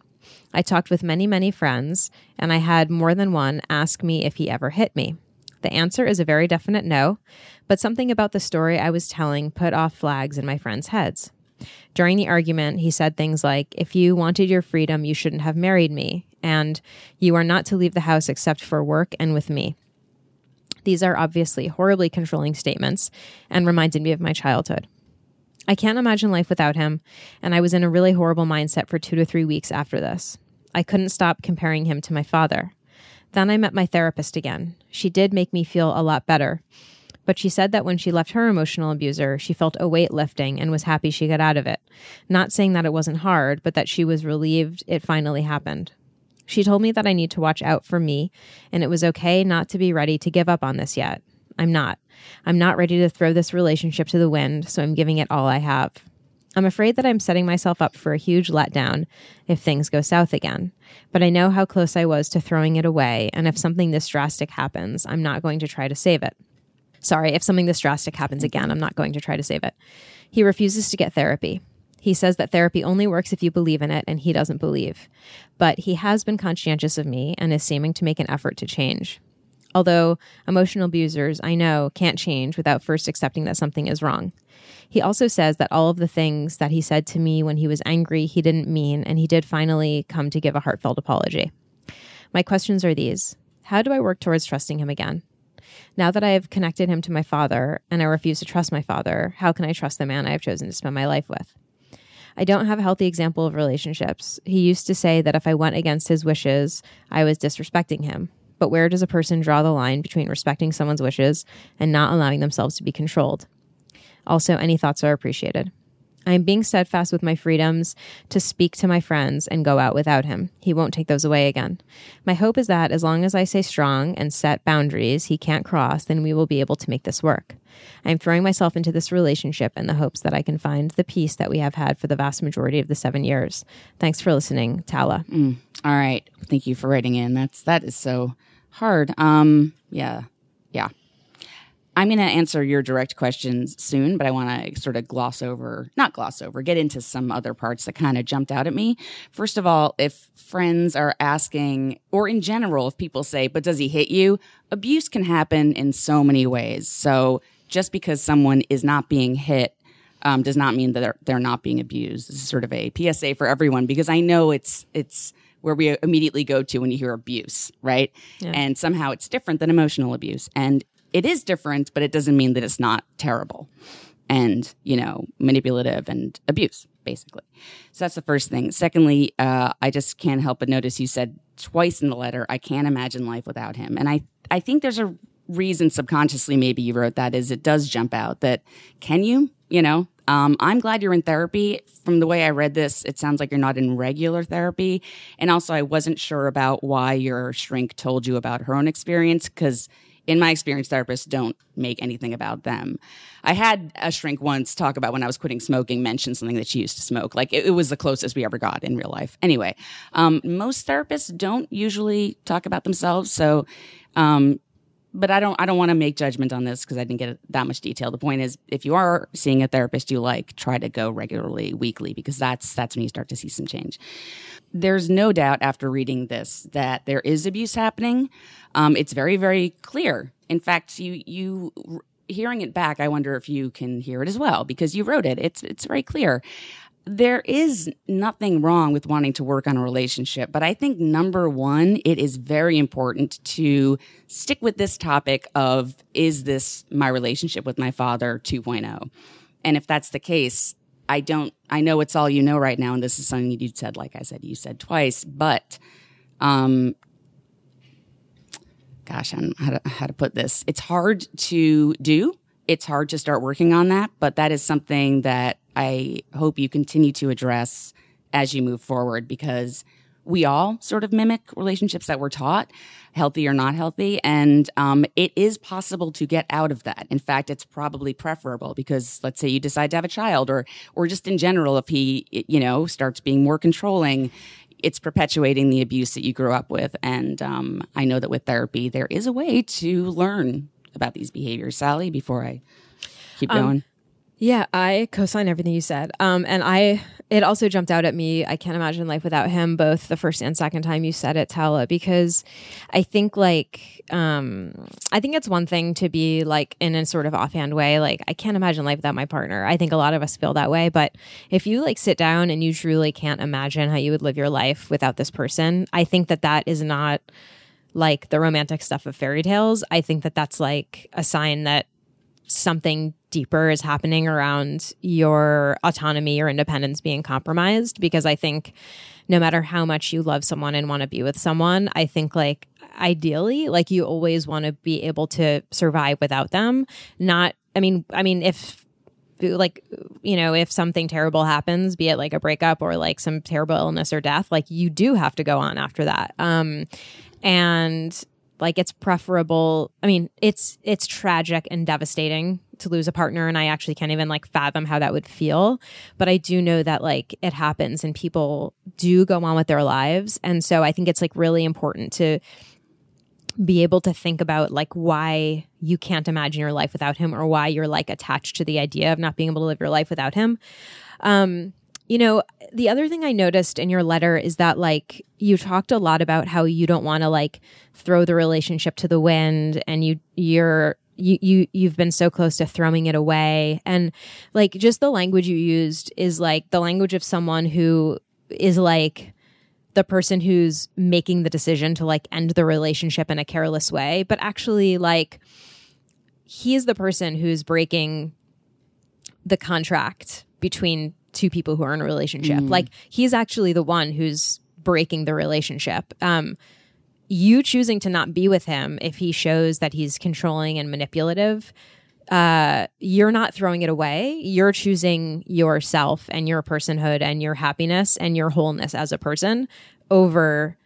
[0.53, 4.37] I talked with many, many friends, and I had more than one ask me if
[4.37, 5.17] he ever hit me.
[5.63, 7.19] The answer is a very definite no,
[7.69, 11.31] but something about the story I was telling put off flags in my friends' heads.
[11.95, 15.57] During the argument, he said things like, If you wanted your freedom, you shouldn't have
[15.57, 16.81] married me, and
[17.19, 19.77] you are not to leave the house except for work and with me.
[20.85, 23.11] These are obviously horribly controlling statements
[23.49, 24.87] and reminded me of my childhood.
[25.69, 27.01] I can't imagine life without him,
[27.43, 30.39] and I was in a really horrible mindset for two to three weeks after this.
[30.75, 32.73] I couldn't stop comparing him to my father.
[33.33, 34.75] Then I met my therapist again.
[34.91, 36.63] She did make me feel a lot better,
[37.31, 40.61] but she said that when she left her emotional abuser, she felt a weight lifting
[40.61, 41.79] and was happy she got out of it.
[42.29, 45.93] Not saying that it wasn't hard, but that she was relieved it finally happened.
[46.45, 48.33] She told me that I need to watch out for me,
[48.73, 51.23] and it was okay not to be ready to give up on this yet.
[51.57, 52.01] I'm not.
[52.45, 55.47] I'm not ready to throw this relationship to the wind, so I'm giving it all
[55.47, 55.93] I have.
[56.57, 59.07] I'm afraid that I'm setting myself up for a huge letdown
[59.47, 60.73] if things go south again.
[61.13, 64.09] But I know how close I was to throwing it away, and if something this
[64.09, 66.37] drastic happens, I'm not going to try to save it.
[67.01, 68.73] Sorry, if something this drastic happens again, mm-hmm.
[68.73, 69.75] I'm not going to try to save it.
[70.31, 71.61] He refuses to get therapy.
[72.01, 75.09] He says that therapy only works if you believe in it, and he doesn't believe.
[75.59, 78.67] But he has been conscientious of me and is seeming to make an effort to
[78.67, 79.21] change.
[79.75, 84.33] Although emotional abusers, I know, can't change without first accepting that something is wrong.
[84.89, 87.69] He also says that all of the things that he said to me when he
[87.69, 91.53] was angry, he didn't mean, and he did finally come to give a heartfelt apology.
[92.33, 95.23] My questions are these How do I work towards trusting him again?
[95.97, 98.83] Now that I have connected him to my father and I refuse to trust my
[98.83, 101.55] father, how can I trust the man I have chosen to spend my life with?
[102.37, 104.41] I don't have a healthy example of relationships.
[104.45, 108.31] He used to say that if I went against his wishes, I was disrespecting him.
[108.59, 111.45] But where does a person draw the line between respecting someone's wishes
[111.79, 113.47] and not allowing themselves to be controlled?
[114.27, 115.73] Also, any thoughts are appreciated.
[116.27, 117.97] I am being steadfast with my freedoms
[118.29, 120.51] to speak to my friends and go out without him.
[120.61, 121.81] He won't take those away again.
[122.27, 125.65] My hope is that as long as I stay strong and set boundaries he can't
[125.65, 127.57] cross, then we will be able to make this work.
[128.05, 131.05] I am throwing myself into this relationship in the hopes that I can find the
[131.05, 133.65] peace that we have had for the vast majority of the seven years.
[133.99, 135.25] Thanks for listening, Tala.
[135.31, 136.29] Mm, all right.
[136.47, 137.35] Thank you for writing in.
[137.35, 138.35] That's that is so
[138.71, 139.13] hard.
[139.19, 140.23] Um, yeah,
[140.73, 140.89] yeah.
[142.01, 145.43] I'm going to answer your direct questions soon, but I want to sort of gloss
[145.43, 148.73] over, not gloss over, get into some other parts that kind of jumped out at
[148.73, 148.97] me.
[149.33, 153.77] First of all, if friends are asking, or in general, if people say, but does
[153.77, 154.39] he hit you?
[154.71, 156.89] Abuse can happen in so many ways.
[156.89, 159.77] So just because someone is not being hit
[160.23, 162.31] um, does not mean that they're, they're not being abused.
[162.31, 165.95] This is sort of a PSA for everyone because I know it's, it's, where we
[166.03, 168.11] immediately go to when you hear abuse, right?
[168.39, 168.53] Yeah.
[168.55, 170.49] And somehow it's different than emotional abuse.
[170.57, 173.69] And it is different, but it doesn't mean that it's not terrible
[174.29, 177.43] and, you know, manipulative and abuse, basically.
[177.93, 178.71] So that's the first thing.
[178.71, 182.59] Secondly, uh, I just can't help but notice you said twice in the letter, I
[182.59, 183.99] can't imagine life without him.
[183.99, 185.15] And I, I think there's a
[185.49, 188.63] reason subconsciously maybe you wrote that is it does jump out that
[189.01, 191.81] can you, you know, um, I'm glad you're in therapy.
[192.05, 195.03] From the way I read this, it sounds like you're not in regular therapy.
[195.41, 199.49] And also, I wasn't sure about why your shrink told you about her own experience
[199.49, 199.89] because
[200.31, 203.01] in my experience, therapists don't make anything about them.
[203.43, 206.69] I had a shrink once talk about when I was quitting smoking, mention something that
[206.69, 207.35] she used to smoke.
[207.35, 209.37] Like it, it was the closest we ever got in real life.
[209.43, 209.75] Anyway,
[210.13, 213.33] um, most therapists don't usually talk about themselves.
[213.33, 213.67] So,
[214.15, 214.61] um,
[215.13, 217.39] but I don't I don't want to make judgment on this because I didn't get
[217.51, 218.13] that much detail.
[218.13, 221.75] The point is, if you are seeing a therapist you like, try to go regularly,
[221.75, 223.99] weekly, because that's that's when you start to see some change.
[224.73, 228.31] There's no doubt after reading this that there is abuse happening.
[228.75, 230.33] Um, it's very very clear.
[230.49, 234.39] In fact, you you hearing it back, I wonder if you can hear it as
[234.39, 235.39] well because you wrote it.
[235.39, 236.43] It's it's very clear
[237.07, 241.49] there is nothing wrong with wanting to work on a relationship, but I think number
[241.49, 247.65] one, it is very important to stick with this topic of is this my relationship
[247.65, 249.11] with my father 2.0?
[249.65, 250.75] And if that's the case,
[251.09, 253.71] I don't, I know it's all you know right now, and this is something you
[253.75, 255.79] said, like I said, you said twice, but,
[256.41, 256.95] um,
[259.11, 260.65] gosh, I how to, how to put this.
[260.67, 262.35] It's hard to do.
[262.69, 266.69] It's hard to start working on that, but that is something that I hope you
[266.69, 267.93] continue to address
[268.33, 269.85] as you move forward because
[270.25, 272.71] we all sort of mimic relationships that we're taught,
[273.13, 274.23] healthy or not healthy.
[274.23, 277.07] And um, it is possible to get out of that.
[277.11, 280.67] In fact, it's probably preferable because let's say you decide to have a child or,
[280.95, 284.31] or just in general, if he, you know, starts being more controlling,
[284.83, 286.95] it's perpetuating the abuse that you grew up with.
[287.03, 291.31] And um, I know that with therapy, there is a way to learn about these
[291.31, 291.77] behaviors.
[291.77, 292.63] Sally, before I
[293.39, 293.85] keep um, going.
[294.43, 296.13] Yeah, I co-sign everything you said.
[296.19, 298.47] Um, and I, it also jumped out at me.
[298.47, 301.51] I can't imagine life without him, both the first and second time you said it,
[301.51, 302.43] Tala, because
[302.89, 307.27] I think like, um, I think it's one thing to be like in a sort
[307.27, 309.67] of offhand way, like, I can't imagine life without my partner.
[309.67, 310.89] I think a lot of us feel that way.
[310.89, 311.17] But
[311.51, 314.49] if you like sit down and you truly can't imagine how you would live your
[314.49, 317.21] life without this person, I think that that is not
[317.93, 319.85] like the romantic stuff of fairy tales.
[319.91, 321.89] I think that that's like a sign that
[322.47, 328.73] something deeper is happening around your autonomy or independence being compromised because I think
[329.29, 332.35] no matter how much you love someone and want to be with someone, I think
[332.35, 332.67] like
[333.01, 336.87] ideally like you always want to be able to survive without them.
[337.19, 338.85] Not I mean I mean if
[339.43, 339.83] like
[340.23, 343.77] you know if something terrible happens be it like a breakup or like some terrible
[343.77, 346.85] illness or death like you do have to go on after that um
[347.43, 348.25] and
[348.61, 353.57] like it's preferable i mean it's it's tragic and devastating to lose a partner and
[353.57, 355.81] i actually can't even like fathom how that would feel.
[356.19, 359.83] But i do know that like it happens and people do go on with their
[359.83, 360.41] lives.
[360.43, 362.39] And so i think it's like really important to
[363.65, 367.47] be able to think about like why you can't imagine your life without him or
[367.47, 370.09] why you're like attached to the idea of not being able to live your life
[370.09, 370.59] without him.
[371.21, 371.73] Um
[372.11, 375.93] you know, the other thing I noticed in your letter is that like you talked
[375.93, 377.61] a lot about how you don't want to like
[377.95, 382.57] throw the relationship to the wind and you you're you you you've been so close
[382.59, 383.81] to throwing it away.
[383.85, 384.13] And
[384.55, 389.33] like just the language you used is like the language of someone who is like
[389.95, 394.25] the person who's making the decision to like end the relationship in a careless way.
[394.25, 395.41] But actually like
[396.45, 398.33] he's the person who's breaking
[399.45, 402.59] the contract between two people who are in a relationship.
[402.59, 402.71] Mm.
[402.71, 406.13] like he's actually the one who's breaking the relationship.
[406.21, 406.57] Um
[407.31, 411.73] you choosing to not be with him if he shows that he's controlling and manipulative
[412.31, 414.35] uh, you're not throwing it away.
[414.43, 419.67] You're choosing yourself and your personhood and your happiness and your wholeness as a person
[420.13, 420.77] over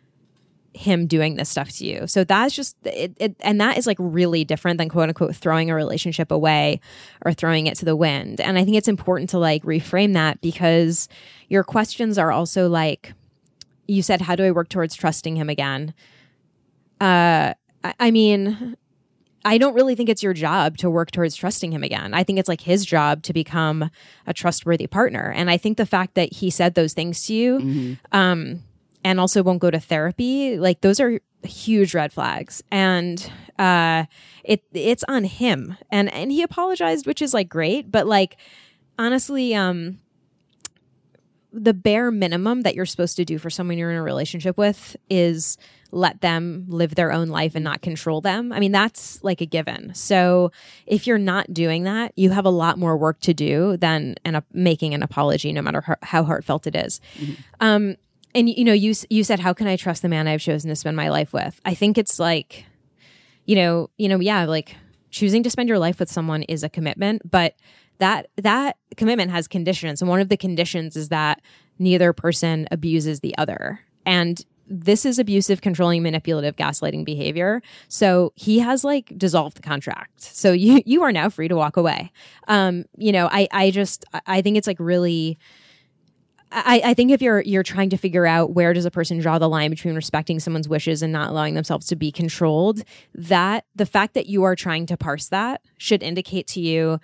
[0.72, 2.06] him doing this stuff to you.
[2.06, 5.70] So that's just it, it and that is like really different than quote unquote throwing
[5.70, 6.80] a relationship away
[7.24, 8.40] or throwing it to the wind.
[8.40, 11.08] And I think it's important to like reframe that because
[11.48, 13.12] your questions are also like
[13.86, 15.94] you said how do I work towards trusting him again?
[17.00, 18.76] Uh I, I mean
[19.44, 22.14] I don't really think it's your job to work towards trusting him again.
[22.14, 23.90] I think it's like his job to become
[24.26, 25.30] a trustworthy partner.
[25.36, 28.62] And I think the fact that he said those things to you, um,
[29.04, 32.62] and also won't go to therapy, like those are huge red flags.
[32.70, 34.04] And uh,
[34.44, 35.76] it it's on him.
[35.90, 38.38] And and he apologized, which is like great, but like
[38.98, 39.98] honestly, um,
[41.52, 44.96] the bare minimum that you're supposed to do for someone you're in a relationship with
[45.10, 45.58] is
[45.94, 48.52] let them live their own life and not control them.
[48.52, 49.94] I mean, that's like a given.
[49.94, 50.50] So
[50.86, 54.42] if you're not doing that, you have a lot more work to do than an,
[54.52, 57.00] making an apology, no matter how, how heartfelt it is.
[57.60, 57.96] Um,
[58.34, 60.74] and you know, you you said, "How can I trust the man I've chosen to
[60.74, 62.66] spend my life with?" I think it's like,
[63.46, 64.74] you know, you know, yeah, like
[65.10, 67.54] choosing to spend your life with someone is a commitment, but
[67.98, 71.40] that that commitment has conditions, and one of the conditions is that
[71.78, 77.62] neither person abuses the other, and this is abusive, controlling, manipulative, gaslighting behavior.
[77.88, 80.22] So he has like dissolved the contract.
[80.22, 82.12] So you you are now free to walk away.
[82.48, 85.38] Um, you know, I I just I think it's like really.
[86.56, 89.40] I, I think if you're you're trying to figure out where does a person draw
[89.40, 93.86] the line between respecting someone's wishes and not allowing themselves to be controlled, that the
[93.86, 97.00] fact that you are trying to parse that should indicate to you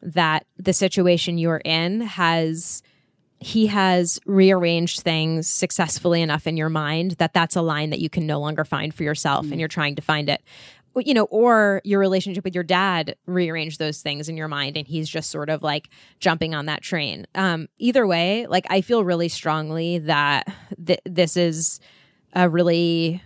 [0.00, 2.82] that the situation you're in has
[3.38, 8.08] he has rearranged things successfully enough in your mind that that's a line that you
[8.08, 10.42] can no longer find for yourself and you're trying to find it.
[10.98, 14.86] You know or your relationship with your dad rearranged those things in your mind and
[14.86, 17.26] he's just sort of like jumping on that train.
[17.34, 20.46] Um either way like i feel really strongly that
[20.86, 21.80] th- this is
[22.32, 23.22] a really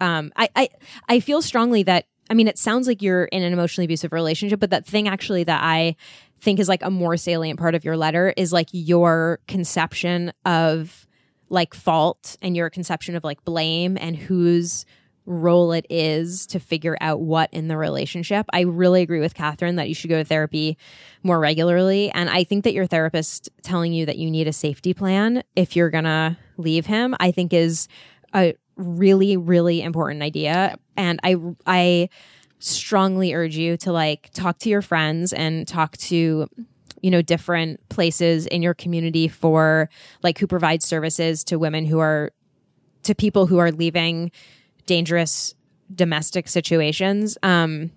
[0.00, 0.68] um I, I
[1.08, 4.60] i feel strongly that i mean it sounds like you're in an emotionally abusive relationship
[4.60, 5.96] but that thing actually that i
[6.40, 11.06] think is like a more salient part of your letter is like your conception of
[11.48, 14.84] like fault and your conception of like blame and whose
[15.26, 18.46] role it is to figure out what in the relationship.
[18.52, 20.78] I really agree with Katharine that you should go to therapy
[21.24, 22.10] more regularly.
[22.12, 25.74] And I think that your therapist telling you that you need a safety plan if
[25.74, 27.88] you're gonna leave him, I think is
[28.34, 30.76] a really, really important idea.
[30.96, 32.08] And I I
[32.58, 36.48] strongly urge you to like talk to your friends and talk to
[37.02, 39.88] you know different places in your community for
[40.22, 42.32] like who provide services to women who are
[43.02, 44.30] to people who are leaving
[44.86, 45.54] dangerous
[45.94, 47.38] domestic situations.
[47.42, 47.90] Um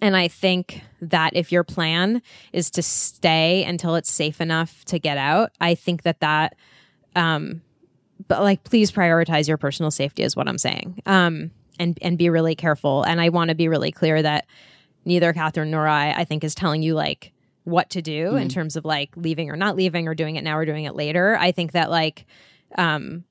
[0.00, 2.20] and i think that if your plan
[2.52, 6.56] is to stay until it's safe enough to get out i think that that
[7.14, 7.62] um
[8.26, 11.00] but like please prioritize your personal safety is what i'm saying.
[11.06, 13.02] Um and and be really careful.
[13.02, 14.46] And i want to be really clear that
[15.04, 17.32] neither katharine nor i i think is telling you like
[17.64, 20.56] what to do in terms of like leaving or not leaving or doing it now
[20.56, 21.36] or doing it later.
[21.38, 22.26] I think that like
[22.76, 23.24] um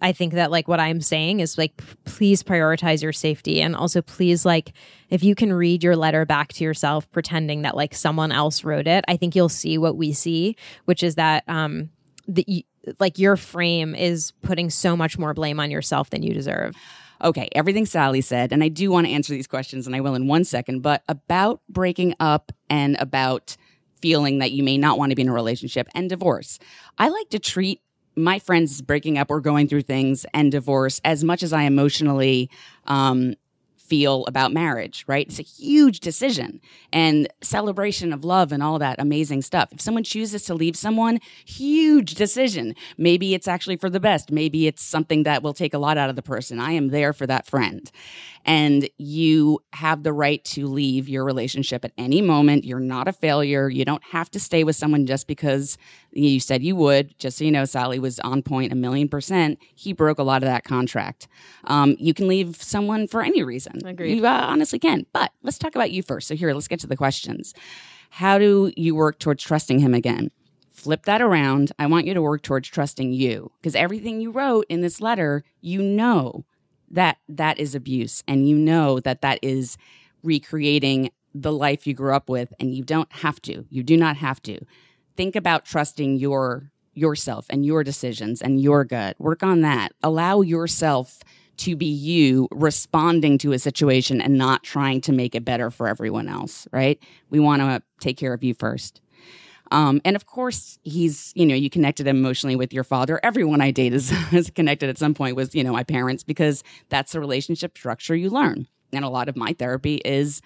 [0.00, 3.60] I think that like what I'm saying is like p- please prioritize your safety.
[3.60, 4.72] And also please like
[5.10, 8.86] if you can read your letter back to yourself pretending that like someone else wrote
[8.86, 11.90] it, I think you'll see what we see, which is that um
[12.26, 16.32] the y- like your frame is putting so much more blame on yourself than you
[16.32, 16.74] deserve.
[17.22, 20.14] Okay, everything Sally said, and I do want to answer these questions, and I will
[20.14, 23.56] in one second, but about breaking up and about
[24.00, 26.58] feeling that you may not want to be in a relationship and divorce.
[26.98, 27.80] I like to treat
[28.14, 32.50] my friends breaking up or going through things and divorce as much as I emotionally
[32.86, 33.34] um,
[33.88, 35.26] feel about marriage, right?
[35.26, 36.60] It's a huge decision
[36.92, 39.72] and celebration of love and all that amazing stuff.
[39.72, 42.74] If someone chooses to leave someone, huge decision.
[42.96, 44.30] Maybe it's actually for the best.
[44.30, 46.60] Maybe it's something that will take a lot out of the person.
[46.60, 47.90] I am there for that friend.
[48.48, 52.64] And you have the right to leave your relationship at any moment.
[52.64, 53.68] You're not a failure.
[53.68, 55.76] You don't have to stay with someone just because
[56.12, 57.16] you said you would.
[57.18, 59.58] Just so you know, Sally was on point a million percent.
[59.74, 61.28] He broke a lot of that contract.
[61.64, 63.86] Um, you can leave someone for any reason.
[63.86, 64.16] Agreed.
[64.16, 65.04] You uh, honestly can.
[65.12, 66.26] But let's talk about you first.
[66.26, 67.52] So here, let's get to the questions.
[68.08, 70.30] How do you work towards trusting him again?
[70.70, 71.72] Flip that around.
[71.78, 75.44] I want you to work towards trusting you because everything you wrote in this letter,
[75.60, 76.46] you know
[76.90, 79.76] that that is abuse and you know that that is
[80.22, 83.64] recreating the life you grew up with and you don't have to.
[83.70, 84.60] You do not have to.
[85.16, 89.14] Think about trusting your yourself and your decisions and your gut.
[89.20, 89.92] Work on that.
[90.02, 91.20] Allow yourself
[91.58, 95.88] to be you responding to a situation and not trying to make it better for
[95.88, 97.00] everyone else, right?
[97.30, 99.00] We want to take care of you first.
[99.70, 103.20] Um, and of course, he's, you know, you connected emotionally with your father.
[103.22, 106.62] Everyone I date is, is connected at some point with, you know, my parents because
[106.88, 108.66] that's the relationship structure you learn.
[108.92, 110.40] And a lot of my therapy is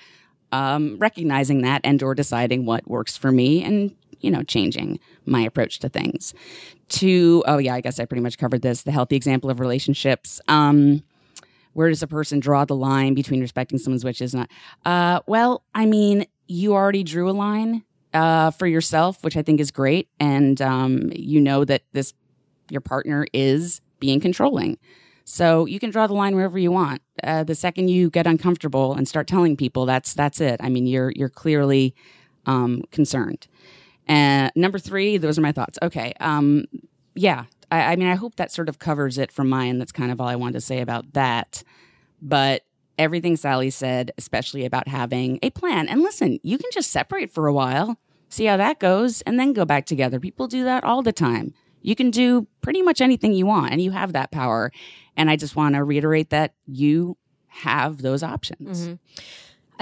[0.51, 5.43] um, recognizing that and or deciding what works for me and, you know, changing my
[5.43, 6.35] approach to things.
[6.91, 8.83] To, oh yeah, I guess I pretty much covered this.
[8.83, 10.41] The healthy example of relationships.
[10.49, 11.03] Um,
[11.73, 14.51] where does a person draw the line between respecting someone's wishes and not?
[14.85, 17.83] Uh, well, I mean, you already drew a line
[18.15, 22.15] uh, for yourself, which I think is great, and um, you know that this
[22.71, 24.79] your partner is being controlling.
[25.25, 27.01] So you can draw the line wherever you want.
[27.23, 30.61] Uh, the second you get uncomfortable and start telling people, that's that's it.
[30.63, 31.95] I mean, you're you're clearly
[32.47, 33.47] um, concerned.
[34.09, 35.79] And number three, those are my thoughts.
[35.81, 36.65] Okay, um,
[37.15, 39.79] yeah, I, I mean, I hope that sort of covers it from mine.
[39.79, 41.63] That's kind of all I wanted to say about that.
[42.21, 42.63] But
[43.03, 45.89] everything Sally said, especially about having a plan.
[45.89, 49.53] And listen, you can just separate for a while, see how that goes, and then
[49.53, 50.19] go back together.
[50.19, 51.55] People do that all the time.
[51.83, 54.71] You can do pretty much anything you want, and you have that power.
[55.17, 57.17] And I just want to reiterate that you
[57.49, 58.87] have those options.
[58.87, 58.95] Mm-hmm.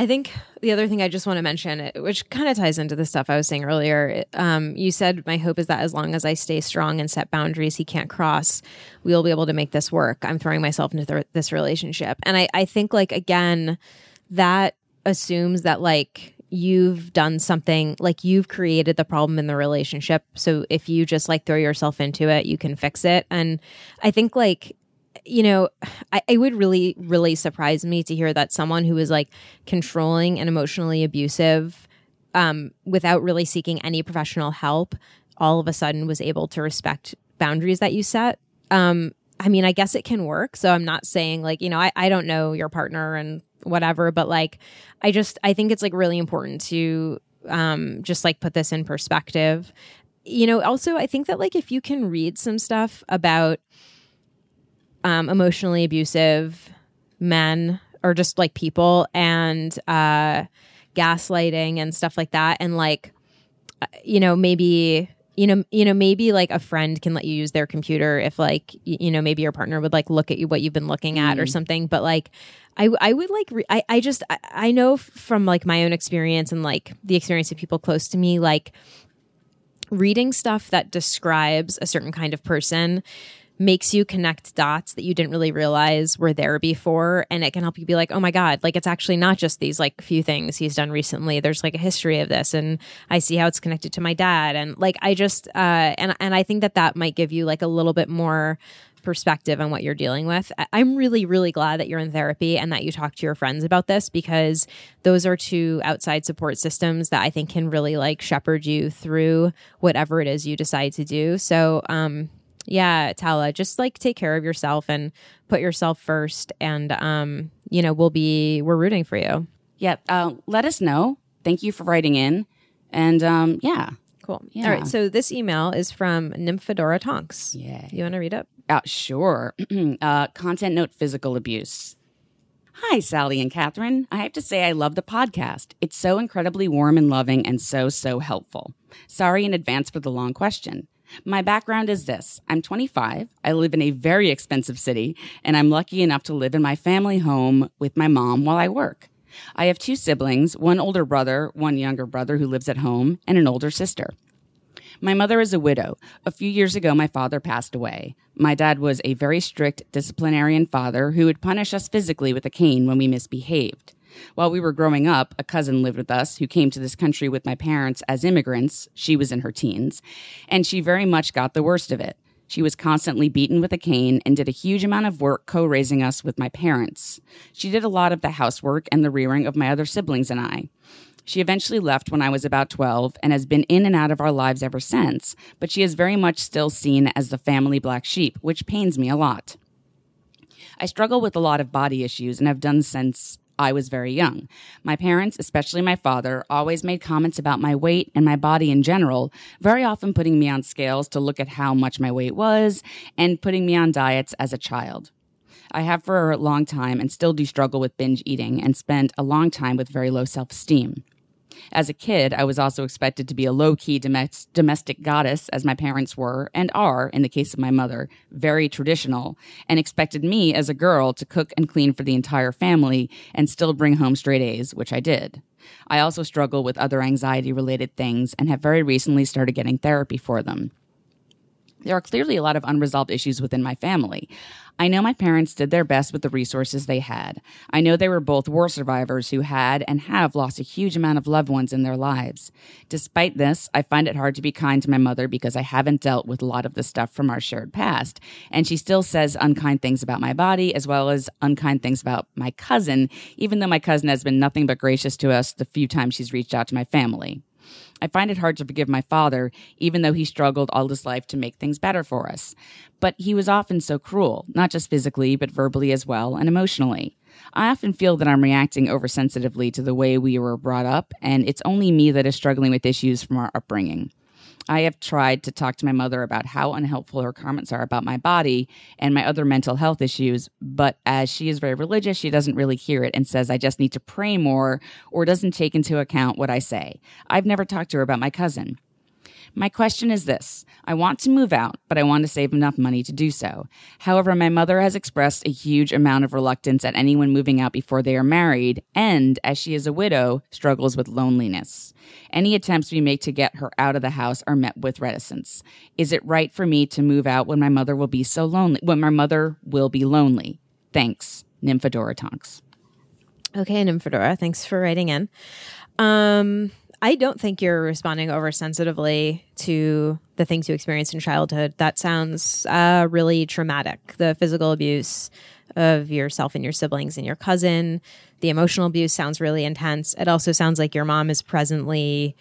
[0.01, 0.33] I think
[0.63, 3.29] the other thing I just want to mention, which kind of ties into the stuff
[3.29, 6.33] I was saying earlier, um, you said, My hope is that as long as I
[6.33, 8.63] stay strong and set boundaries he can't cross,
[9.05, 10.25] we'll be able to make this work.
[10.25, 12.17] I'm throwing myself into th- this relationship.
[12.23, 13.77] And I, I think, like, again,
[14.31, 20.25] that assumes that, like, you've done something like you've created the problem in the relationship.
[20.35, 23.25] So if you just like throw yourself into it, you can fix it.
[23.31, 23.61] And
[24.03, 24.77] I think like
[25.25, 25.69] you know,
[26.13, 29.29] I, it would really, really surprise me to hear that someone who is like
[29.67, 31.89] controlling and emotionally abusive,
[32.35, 34.95] um, without really seeking any professional help,
[35.37, 38.39] all of a sudden was able to respect boundaries that you set.
[38.71, 40.57] Um, I mean, I guess it can work.
[40.57, 44.13] So I'm not saying like, you know, I, I don't know your partner and whatever,
[44.13, 44.59] but like,
[45.03, 48.85] I just, I think it's like really important to, um, just like put this in
[48.85, 49.73] perspective.
[50.25, 53.59] You know, also, I think that like if you can read some stuff about,
[55.05, 56.71] um, emotionally abusive
[57.19, 60.45] men or just like people and uh,
[60.95, 63.13] gaslighting and stuff like that and like
[63.83, 67.35] uh, you know maybe you know you know maybe like a friend can let you
[67.35, 70.49] use their computer if like you know maybe your partner would like look at you
[70.49, 71.41] what you've been looking at mm.
[71.41, 72.31] or something but like
[72.77, 75.93] I, I would like re- I, I just I, I know from like my own
[75.93, 78.73] experience and like the experience of people close to me like
[79.91, 83.03] reading stuff that describes a certain kind of person
[83.61, 87.63] makes you connect dots that you didn't really realize were there before and it can
[87.63, 90.23] help you be like oh my god like it's actually not just these like few
[90.23, 92.79] things he's done recently there's like a history of this and
[93.11, 96.35] i see how it's connected to my dad and like i just uh and and
[96.35, 98.59] i think that that might give you like a little bit more
[99.03, 100.53] perspective on what you're dealing with.
[100.73, 103.65] I'm really, really glad that you're in therapy and that you talk to your friends
[103.65, 104.67] about this because
[105.05, 109.55] those are two outside support systems that I think can really like shepherd you through
[109.79, 111.39] whatever it is you decide to do.
[111.39, 112.29] So, um,
[112.71, 115.11] yeah, Tala, just like take care of yourself and
[115.49, 116.53] put yourself first.
[116.61, 119.49] And, um, you know, we'll be, we're rooting for you.
[119.79, 119.97] Yeah.
[120.09, 121.19] Uh, let us know.
[121.43, 122.47] Thank you for writing in.
[122.91, 123.91] And, um, yeah.
[124.23, 124.43] Cool.
[124.53, 124.67] Yeah.
[124.67, 124.87] All right.
[124.87, 127.57] So this email is from Nymphadora Tonks.
[127.57, 127.89] Yeah.
[127.91, 128.47] You want to read it?
[128.69, 129.55] Uh, sure.
[130.01, 131.97] uh, content note physical abuse.
[132.75, 134.07] Hi, Sally and Katharine.
[134.13, 135.73] I have to say, I love the podcast.
[135.81, 138.75] It's so incredibly warm and loving and so, so helpful.
[139.09, 140.87] Sorry in advance for the long question.
[141.25, 143.29] My background is this I'm 25.
[143.45, 146.77] I live in a very expensive city, and I'm lucky enough to live in my
[146.77, 149.09] family home with my mom while I work.
[149.55, 153.39] I have two siblings one older brother, one younger brother who lives at home, and
[153.39, 154.11] an older sister.
[155.01, 155.97] My mother is a widow.
[156.27, 158.17] A few years ago, my father passed away.
[158.35, 162.51] My dad was a very strict disciplinarian father who would punish us physically with a
[162.51, 163.95] cane when we misbehaved.
[164.35, 167.29] While we were growing up, a cousin lived with us who came to this country
[167.29, 168.89] with my parents as immigrants.
[168.95, 170.03] She was in her teens,
[170.49, 172.17] and she very much got the worst of it.
[172.51, 175.65] She was constantly beaten with a cane and did a huge amount of work co
[175.65, 177.21] raising us with my parents.
[177.53, 180.41] She did a lot of the housework and the rearing of my other siblings and
[180.41, 180.69] I.
[181.25, 184.21] She eventually left when I was about 12 and has been in and out of
[184.21, 188.05] our lives ever since, but she is very much still seen as the family black
[188.05, 189.57] sheep, which pains me a lot.
[190.81, 194.11] I struggle with a lot of body issues and have done since I was very
[194.11, 194.49] young.
[194.83, 198.83] My parents, especially my father, always made comments about my weight and my body in
[198.83, 199.31] general,
[199.61, 202.83] very often putting me on scales to look at how much my weight was
[203.19, 205.11] and putting me on diets as a child.
[205.73, 209.13] I have for a long time and still do struggle with binge eating and spent
[209.19, 211.05] a long time with very low self esteem.
[211.73, 215.65] As a kid, I was also expected to be a low key domestic goddess, as
[215.65, 219.37] my parents were and are, in the case of my mother, very traditional,
[219.69, 223.49] and expected me as a girl to cook and clean for the entire family and
[223.49, 225.43] still bring home straight A's, which I did.
[225.89, 230.17] I also struggle with other anxiety related things and have very recently started getting therapy
[230.17, 230.73] for them.
[231.83, 234.29] There are clearly a lot of unresolved issues within my family.
[234.79, 237.43] I know my parents did their best with the resources they had.
[237.71, 241.19] I know they were both war survivors who had and have lost a huge amount
[241.19, 242.51] of loved ones in their lives.
[242.89, 246.01] Despite this, I find it hard to be kind to my mother because I haven't
[246.01, 248.21] dealt with a lot of the stuff from our shared past.
[248.51, 252.29] And she still says unkind things about my body as well as unkind things about
[252.35, 255.87] my cousin, even though my cousin has been nothing but gracious to us the few
[255.87, 257.43] times she's reached out to my family.
[258.03, 261.27] I find it hard to forgive my father, even though he struggled all his life
[261.29, 262.55] to make things better for us.
[263.01, 267.17] But he was often so cruel, not just physically, but verbally as well, and emotionally.
[267.55, 271.49] I often feel that I'm reacting oversensitively to the way we were brought up, and
[271.49, 274.11] it's only me that is struggling with issues from our upbringing.
[274.69, 278.05] I have tried to talk to my mother about how unhelpful her comments are about
[278.05, 282.31] my body and my other mental health issues, but as she is very religious, she
[282.31, 284.81] doesn't really hear it and says I just need to pray more
[285.11, 287.01] or doesn't take into account what I say.
[287.29, 288.79] I've never talked to her about my cousin.
[289.55, 292.79] My question is this I want to move out, but I want to save enough
[292.79, 293.67] money to do so.
[293.99, 298.03] However, my mother has expressed a huge amount of reluctance at anyone moving out before
[298.03, 301.93] they are married, and as she is a widow, struggles with loneliness.
[302.33, 305.63] Any attempts we make to get her out of the house are met with reticence.
[305.99, 308.81] Is it right for me to move out when my mother will be so lonely?
[308.83, 310.61] When my mother will be lonely?
[310.93, 312.63] Thanks, Nymphadora Tonks.
[313.57, 315.29] Okay, Nymphadora, thanks for writing in.
[315.99, 316.71] Um,
[317.03, 321.75] I don't think you're responding oversensitively to the things you experienced in childhood.
[321.79, 324.17] That sounds uh, really traumatic.
[324.19, 325.31] The physical abuse
[325.77, 328.03] of yourself and your siblings and your cousin,
[328.41, 330.15] the emotional abuse sounds really intense.
[330.19, 332.37] It also sounds like your mom is presently,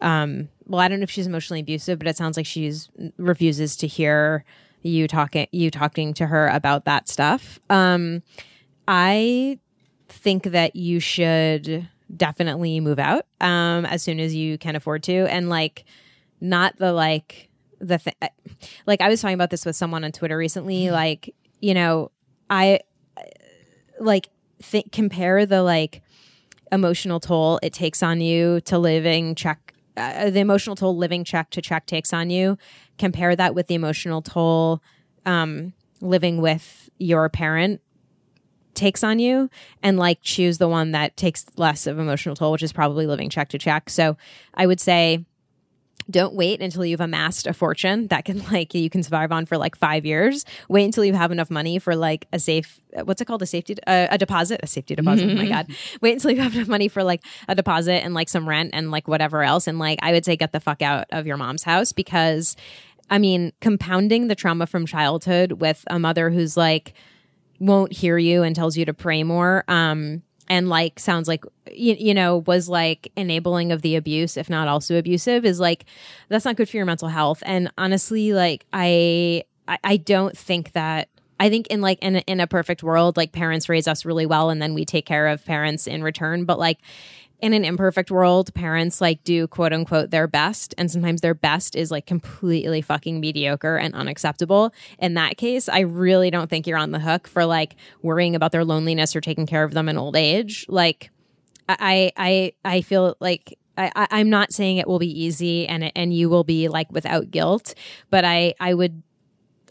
[0.00, 3.76] um, well, I don't know if she's emotionally abusive, but it sounds like she's refuses
[3.76, 4.44] to hear
[4.82, 7.58] you talking you talking to her about that stuff.
[7.70, 8.22] Um,
[8.86, 9.58] I
[10.08, 15.26] think that you should definitely move out um, as soon as you can afford to,
[15.30, 15.84] and like
[16.40, 17.48] not the like
[17.80, 18.14] the thing.
[18.86, 20.84] Like I was talking about this with someone on Twitter recently.
[20.84, 20.94] Mm-hmm.
[20.94, 22.10] Like you know,
[22.50, 22.80] I
[24.00, 24.28] like
[24.60, 26.02] think compare the like
[26.72, 31.50] emotional toll it takes on you to living check uh, the emotional toll living check
[31.50, 32.58] to check takes on you
[32.98, 34.82] compare that with the emotional toll
[35.26, 37.80] um, living with your parent
[38.74, 39.50] takes on you
[39.82, 43.30] and like choose the one that takes less of emotional toll, which is probably living
[43.30, 43.90] check to check.
[43.90, 44.16] So
[44.54, 45.24] I would say
[46.10, 49.56] don't wait until you've amassed a fortune that can like you can survive on for
[49.56, 50.44] like five years.
[50.68, 53.42] Wait until you have enough money for like a safe what's it called?
[53.42, 54.60] A safety uh, a deposit?
[54.62, 55.68] A safety deposit oh my god.
[56.00, 58.90] Wait until you have enough money for like a deposit and like some rent and
[58.90, 59.66] like whatever else.
[59.66, 62.56] And like i would say get the fuck out of your mom's house because
[63.10, 66.94] i mean compounding the trauma from childhood with a mother who's like
[67.58, 71.94] won't hear you and tells you to pray more um and like sounds like you,
[71.98, 75.84] you know was like enabling of the abuse if not also abusive is like
[76.28, 80.72] that's not good for your mental health and honestly like i i, I don't think
[80.72, 81.08] that
[81.40, 84.50] I think in like in in a perfect world, like parents raise us really well,
[84.50, 86.44] and then we take care of parents in return.
[86.44, 86.78] But like
[87.40, 90.74] in an imperfect world, parents like do quote unquote their best.
[90.78, 94.72] And sometimes their best is like completely fucking mediocre and unacceptable.
[94.98, 98.52] In that case, I really don't think you're on the hook for like worrying about
[98.52, 100.66] their loneliness or taking care of them in old age.
[100.68, 101.10] Like,
[101.68, 106.14] I, I, I feel like I, I'm not saying it will be easy and and
[106.14, 107.74] you will be like without guilt,
[108.10, 109.02] but I, I would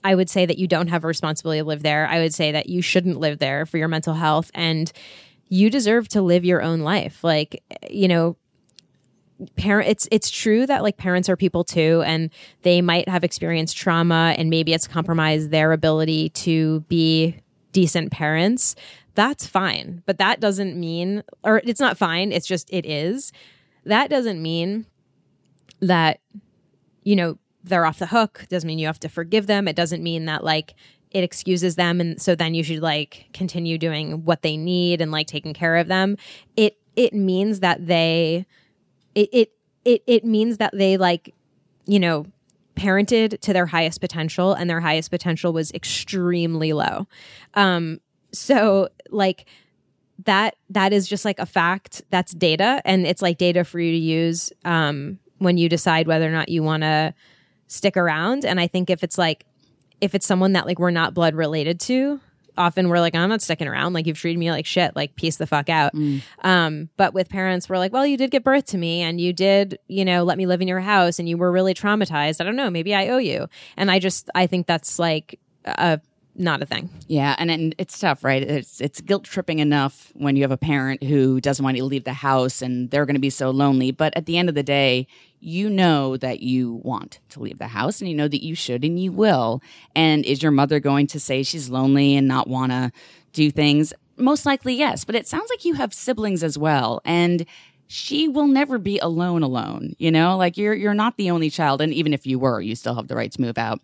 [0.03, 2.07] I would say that you don't have a responsibility to live there.
[2.07, 4.91] I would say that you shouldn't live there for your mental health and
[5.53, 7.23] you deserve to live your own life.
[7.23, 8.37] Like, you know,
[9.55, 12.29] parent it's it's true that like parents are people too and
[12.61, 17.35] they might have experienced trauma and maybe it's compromised their ability to be
[17.73, 18.75] decent parents
[19.15, 23.33] that's fine but that doesn't mean or it's not fine it's just it is
[23.85, 24.85] that doesn't mean
[25.81, 26.21] that
[27.03, 28.45] you know they're off the hook.
[28.49, 29.67] Doesn't mean you have to forgive them.
[29.67, 30.75] It doesn't mean that like
[31.13, 35.11] it excuses them and so then you should like continue doing what they need and
[35.11, 36.17] like taking care of them.
[36.57, 38.45] It it means that they
[39.15, 39.51] it it
[39.85, 41.33] it, it means that they like
[41.85, 42.25] you know
[42.75, 47.07] parented to their highest potential and their highest potential was extremely low.
[47.53, 47.99] Um
[48.31, 49.45] so like
[50.25, 53.91] that that is just like a fact that's data and it's like data for you
[53.91, 57.13] to use um when you decide whether or not you want to
[57.67, 59.45] stick around and i think if it's like
[60.03, 62.19] if it's someone that like we're not blood related to
[62.57, 63.93] often we're like i'm not sticking around.
[63.93, 64.95] Like you've treated me like shit.
[64.95, 65.93] Like peace the fuck out.
[66.43, 69.33] Um but with parents we're like well you did give birth to me and you
[69.33, 72.41] did you know let me live in your house and you were really traumatized.
[72.41, 72.69] I don't know.
[72.69, 73.47] Maybe i owe you.
[73.77, 75.99] And i just i think that's like a
[76.35, 76.89] not a thing.
[77.07, 78.41] Yeah, and, and it's tough, right?
[78.41, 81.87] It's it's guilt tripping enough when you have a parent who doesn't want you to
[81.87, 83.91] leave the house and they're going to be so lonely.
[83.91, 85.07] But at the end of the day,
[85.43, 88.83] you know that you want to leave the house and you know that you should
[88.83, 89.61] and you will.
[89.95, 92.91] And is your mother going to say she's lonely and not want to
[93.33, 93.93] do things?
[94.17, 95.03] Most likely, yes.
[95.03, 97.45] But it sounds like you have siblings as well, and
[97.87, 101.79] she will never be alone alone you know like you're you're not the only child
[101.79, 103.81] and even if you were you still have the right to move out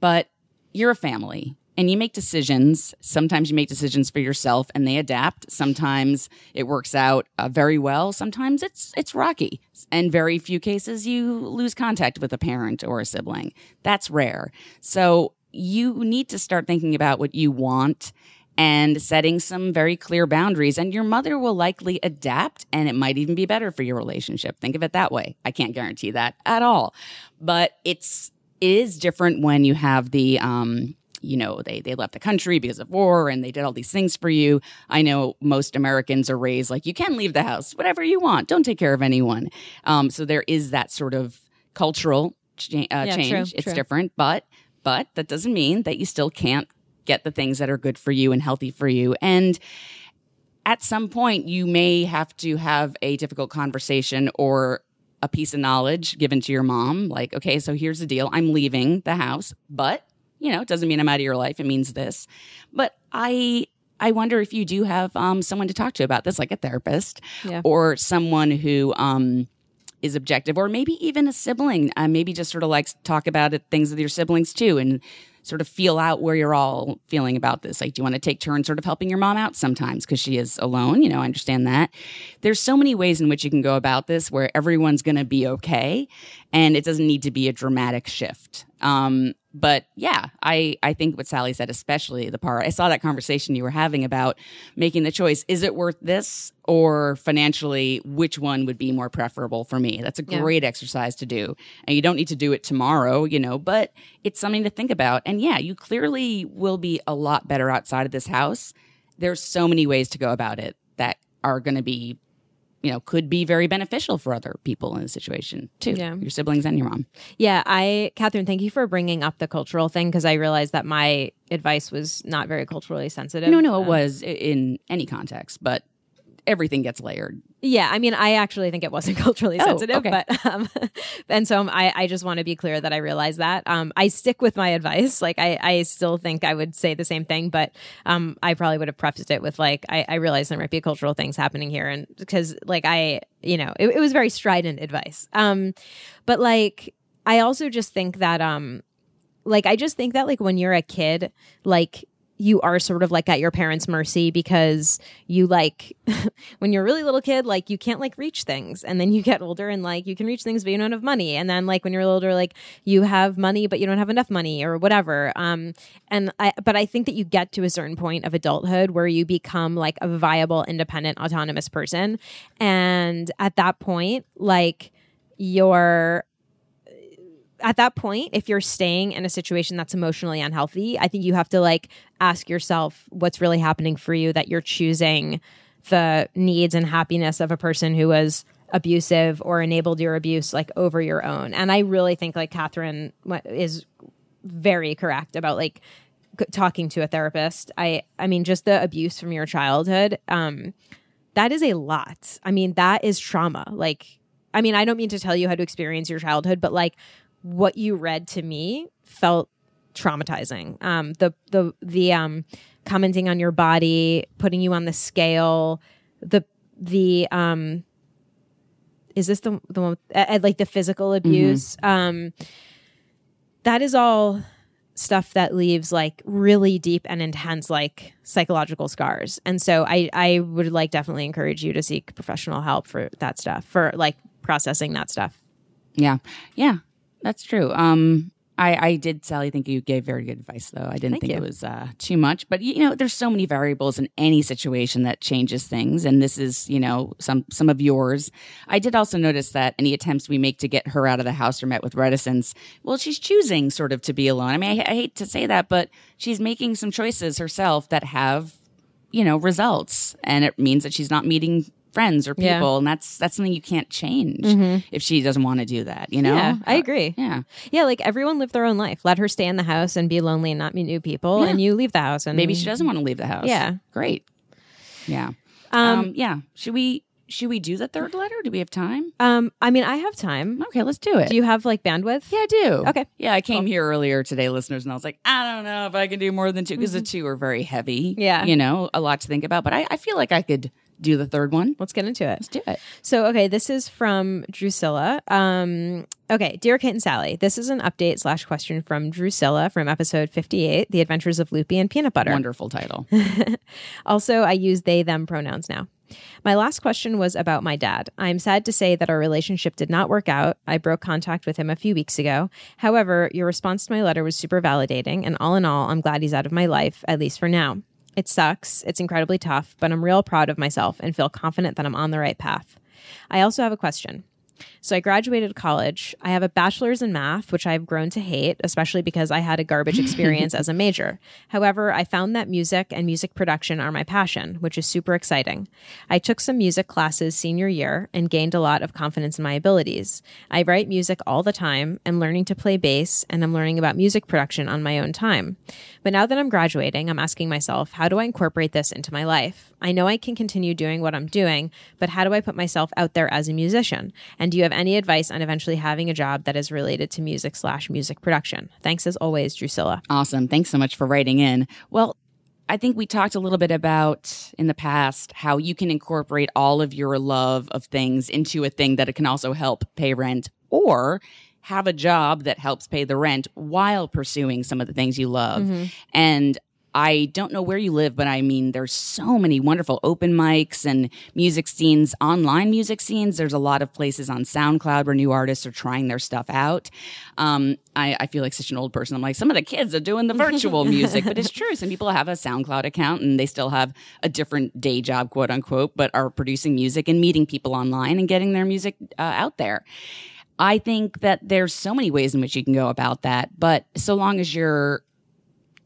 [0.00, 0.26] but
[0.72, 2.94] you're a family and you make decisions.
[3.00, 5.50] Sometimes you make decisions for yourself and they adapt.
[5.50, 8.12] Sometimes it works out uh, very well.
[8.12, 9.60] Sometimes it's it's rocky.
[9.90, 13.52] And very few cases you lose contact with a parent or a sibling.
[13.82, 14.52] That's rare.
[14.80, 18.12] So you need to start thinking about what you want
[18.58, 23.16] and setting some very clear boundaries and your mother will likely adapt and it might
[23.16, 24.60] even be better for your relationship.
[24.60, 25.36] Think of it that way.
[25.44, 26.94] I can't guarantee that at all.
[27.40, 32.12] But it's it is different when you have the um you know they they left
[32.12, 34.60] the country because of war and they did all these things for you.
[34.88, 38.48] I know most americans are raised like you can leave the house whatever you want
[38.48, 39.48] don't take care of anyone.
[39.84, 41.40] Um, so there is that sort of
[41.74, 43.30] cultural cha- uh, Yeah, change.
[43.50, 43.74] True, it's true.
[43.74, 44.46] different but
[44.82, 46.68] but that doesn't mean that you still can't
[47.04, 49.14] get the things that are good for you and healthy for you.
[49.20, 49.58] And
[50.64, 54.82] at some point you may have to have a difficult conversation or
[55.22, 58.28] a piece of knowledge given to your mom like okay so here's the deal.
[58.32, 60.06] I'm leaving the house but
[60.42, 62.26] you know it doesn't mean i'm out of your life it means this.
[62.72, 63.66] But i
[64.00, 66.56] i wonder if you do have um, someone to talk to about this like a
[66.56, 67.60] therapist Yeah.
[67.64, 69.46] or someone who um,
[70.02, 73.54] is objective or maybe even a sibling uh, maybe just sort of like talk about
[73.54, 75.00] it, things with your siblings too and
[75.44, 77.80] sort of feel out where you're all feeling about this.
[77.80, 80.20] Like do you want to take turns sort of helping your mom out sometimes because
[80.20, 81.02] she is alone?
[81.02, 81.90] You know i understand that.
[82.42, 85.24] There's so many ways in which you can go about this where everyone's going to
[85.24, 86.06] be okay
[86.52, 88.66] and it doesn't need to be a dramatic shift.
[88.80, 93.02] Um, but yeah, I, I think what Sally said, especially the part I saw that
[93.02, 94.38] conversation you were having about
[94.76, 95.44] making the choice.
[95.48, 100.00] Is it worth this or financially, which one would be more preferable for me?
[100.02, 100.40] That's a Yeah.
[100.40, 101.54] great exercise to do.
[101.84, 103.92] And you don't need to do it tomorrow, you know, but
[104.24, 105.22] it's something to think about.
[105.26, 108.72] And yeah, you clearly will be a lot better outside of this house.
[109.18, 112.16] There's so many ways to go about it that are going to be,
[112.82, 115.92] you know, could be very beneficial for other people in the situation too.
[115.92, 116.14] Yeah.
[116.16, 117.06] Your siblings and your mom.
[117.38, 120.84] Yeah, I, Katharine, thank you for bringing up the cultural thing because I realized that
[120.84, 123.48] my advice was not very culturally sensitive.
[123.50, 125.84] No, no, it Um, was in any context, but
[126.46, 127.40] everything gets layered.
[127.60, 130.10] Yeah, I mean, I actually think it wasn't culturally Oh, sensitive, okay.
[130.10, 130.68] but um,
[131.28, 133.62] and so I, I just want to be clear that I realize that.
[133.66, 135.22] Um, I stick with my advice.
[135.22, 137.72] Like, I, I still think I would say the same thing, but
[138.04, 140.80] um, I probably would have prefaced it with like, I, I realize there might be
[140.80, 144.80] cultural things happening here, and because like I, you know, it, it was very strident
[144.80, 145.28] advice.
[145.32, 145.74] Um,
[146.26, 148.82] but like, I also just think that um,
[149.44, 151.32] like I just think that like when you're a kid,
[151.64, 152.04] like
[152.38, 155.96] you are sort of like at your parents' mercy because you like
[156.58, 158.82] when you're a really little kid, like you can't like reach things.
[158.82, 161.02] And then you get older and like you can reach things, but you don't have
[161.02, 161.36] money.
[161.36, 162.54] And then like when you're older, like
[162.84, 165.32] you have money, but you don't have enough money or whatever.
[165.36, 165.74] Um,
[166.08, 169.06] and I, but I think that you get to a certain point of adulthood where
[169.06, 172.18] you become like a viable, independent, autonomous person.
[172.58, 174.90] And at that point, like
[175.36, 176.24] you're
[177.62, 181.34] at that point, if you're staying in a situation that's emotionally unhealthy, I think you
[181.34, 181.88] have to like
[182.22, 185.40] ask yourself what's really happening for you that you're choosing
[185.88, 190.70] the needs and happiness of a person who was abusive or enabled your abuse like
[190.76, 191.52] over your own.
[191.52, 193.12] And I really think like Katharine
[193.44, 193.84] is
[194.44, 195.80] very correct about like
[196.52, 197.72] talking to a therapist.
[197.76, 200.72] I I mean just the abuse from your childhood um
[201.34, 202.38] that is a lot.
[202.44, 203.68] I mean that is trauma.
[203.70, 204.06] Like
[204.54, 206.94] I mean I don't mean to tell you how to experience your childhood but like
[207.42, 209.48] what you read to me felt
[209.94, 210.82] traumatizing.
[210.82, 212.44] Um, the the the um,
[212.84, 215.80] commenting on your body, putting you on the scale,
[216.20, 216.44] the
[216.76, 217.84] the um,
[219.14, 221.76] is this the the one with, uh, like the physical abuse?
[221.82, 222.32] Um,
[223.64, 224.42] that is all
[224.94, 229.40] stuff that leaves like really deep and intense like psychological scars.
[229.44, 233.38] And so I I would like definitely encourage you to seek professional help for that
[233.38, 235.40] stuff for like processing that stuff.
[235.94, 236.18] Yeah.
[236.54, 236.78] Yeah.
[237.22, 237.72] That's true.
[237.72, 238.32] Um
[238.62, 240.86] I, I did, Sally, think you gave very good advice, though.
[240.88, 241.38] I didn't Thank think you.
[241.38, 242.48] it was uh, too much.
[242.48, 246.04] But, you know, there's so many variables in any situation that changes things.
[246.04, 248.30] And this is, you know, some, some of yours.
[248.68, 251.32] I did also notice that any attempts we make to get her out of the
[251.32, 252.54] house are met with reticence.
[252.84, 254.50] Well, she's choosing sort of to be alone.
[254.50, 258.04] I mean, I, I hate to say that, but she's making some choices herself that
[258.04, 258.60] have,
[259.10, 260.14] you know, results.
[260.22, 262.46] And it means that she's not meeting friends or people.
[262.72, 262.78] Yeah.
[262.78, 264.40] And that's, that's something you can't change
[264.90, 266.34] if she doesn't want to do that, you know?
[266.34, 267.14] Yeah, I agree.
[267.16, 267.42] Yeah.
[267.70, 269.04] Yeah, like everyone live their own life.
[269.04, 271.50] Let her stay in the house and be lonely and not meet new people, Yeah.
[271.50, 273.44] and you leave the house and maybe she doesn't want to leave the house.
[273.46, 273.74] Yeah.
[273.92, 274.26] Great.
[275.06, 275.30] Yeah.
[275.70, 276.38] Um, Um, yeah.
[276.54, 278.34] Should we should we do the third letter?
[278.44, 279.10] Do we have time?
[279.18, 280.62] um, I mean, I have time.
[280.68, 281.30] Okay, let's do it.
[281.30, 282.24] Do you have like bandwidth?
[282.30, 282.84] yeah, I do.
[282.88, 283.06] Okay.
[283.16, 285.94] Yeah, I came here earlier today, listeners, and I was like, I don't know if
[285.94, 288.10] I can do more than two because the two are very heavy.
[288.12, 288.20] Mm-hmm.
[288.20, 288.44] Yeah.
[288.44, 289.64] You know, a lot to think about.
[289.64, 290.70] But I, I feel like I could
[291.02, 291.76] do the third one.
[291.78, 292.38] Let's get into it.
[292.40, 292.78] Let's do it.
[293.02, 295.20] So, okay, this is from Drusilla.
[295.28, 299.88] Um, okay, dear Kate and Sally, this is an update slash question from Drusilla from
[299.88, 303.06] episode fifty-eight, "The Adventures of Loopy and Peanut Butter." Wonderful title.
[304.06, 305.88] Also, I use they them pronouns now.
[306.44, 308.10] My last question was about my dad.
[308.18, 310.58] I'm sad to say that our relationship did not work out.
[310.66, 312.50] I broke contact with him a few weeks ago.
[312.76, 316.22] However, your response to my letter was super validating, and all in all, I'm glad
[316.22, 317.78] he's out of my life, at least for now.
[318.14, 321.86] It sucks, it's incredibly tough, but I'm real proud of myself and feel confident that
[321.86, 322.78] I'm on the right path.
[323.30, 324.24] I also have a question.
[324.80, 326.14] So I graduated college.
[326.22, 329.60] I have a bachelor's in math, which I've grown to hate, especially because I had
[329.60, 331.20] a garbage experience as a major.
[331.48, 335.68] However, I found that music and music production are my passion, which is super exciting.
[336.10, 339.52] I took some music classes senior year and gained a lot of confidence in my
[339.52, 340.22] abilities.
[340.50, 343.96] I write music all the time, am learning to play bass, and I'm learning about
[343.96, 345.56] music production on my own time.
[346.02, 349.24] But now that I'm graduating, I'm asking myself, how do I incorporate this into my
[349.24, 349.71] life?
[349.82, 352.90] I know I can continue doing what I'm doing, but how do I put myself
[352.96, 354.12] out there as a musician?
[354.38, 357.22] And do you have any advice on eventually having a job that is related to
[357.22, 358.70] music slash music production?
[358.82, 360.02] Thanks as always, Drusilla.
[360.08, 360.48] Awesome.
[360.48, 361.66] Thanks so much for writing in.
[361.90, 362.16] Well,
[362.68, 366.48] I think we talked a little bit about in the past how you can incorporate
[366.56, 370.14] all of your love of things into a thing that it can also help pay
[370.14, 371.20] rent or
[371.62, 375.28] have a job that helps pay the rent while pursuing some of the things you
[375.28, 375.62] love.
[375.62, 375.84] Mm-hmm.
[376.14, 376.58] And
[376.94, 380.84] I don't know where you live, but I mean, there's so many wonderful open mics
[380.84, 383.36] and music scenes, online music scenes.
[383.36, 386.90] There's a lot of places on SoundCloud where new artists are trying their stuff out.
[387.38, 389.14] Um, I, I feel like such an old person.
[389.14, 391.74] I'm like, some of the kids are doing the virtual music, but it's true.
[391.74, 395.50] Some people have a SoundCloud account and they still have a different day job, quote
[395.50, 399.56] unquote, but are producing music and meeting people online and getting their music uh, out
[399.56, 399.84] there.
[400.58, 403.86] I think that there's so many ways in which you can go about that, but
[403.96, 405.02] so long as you're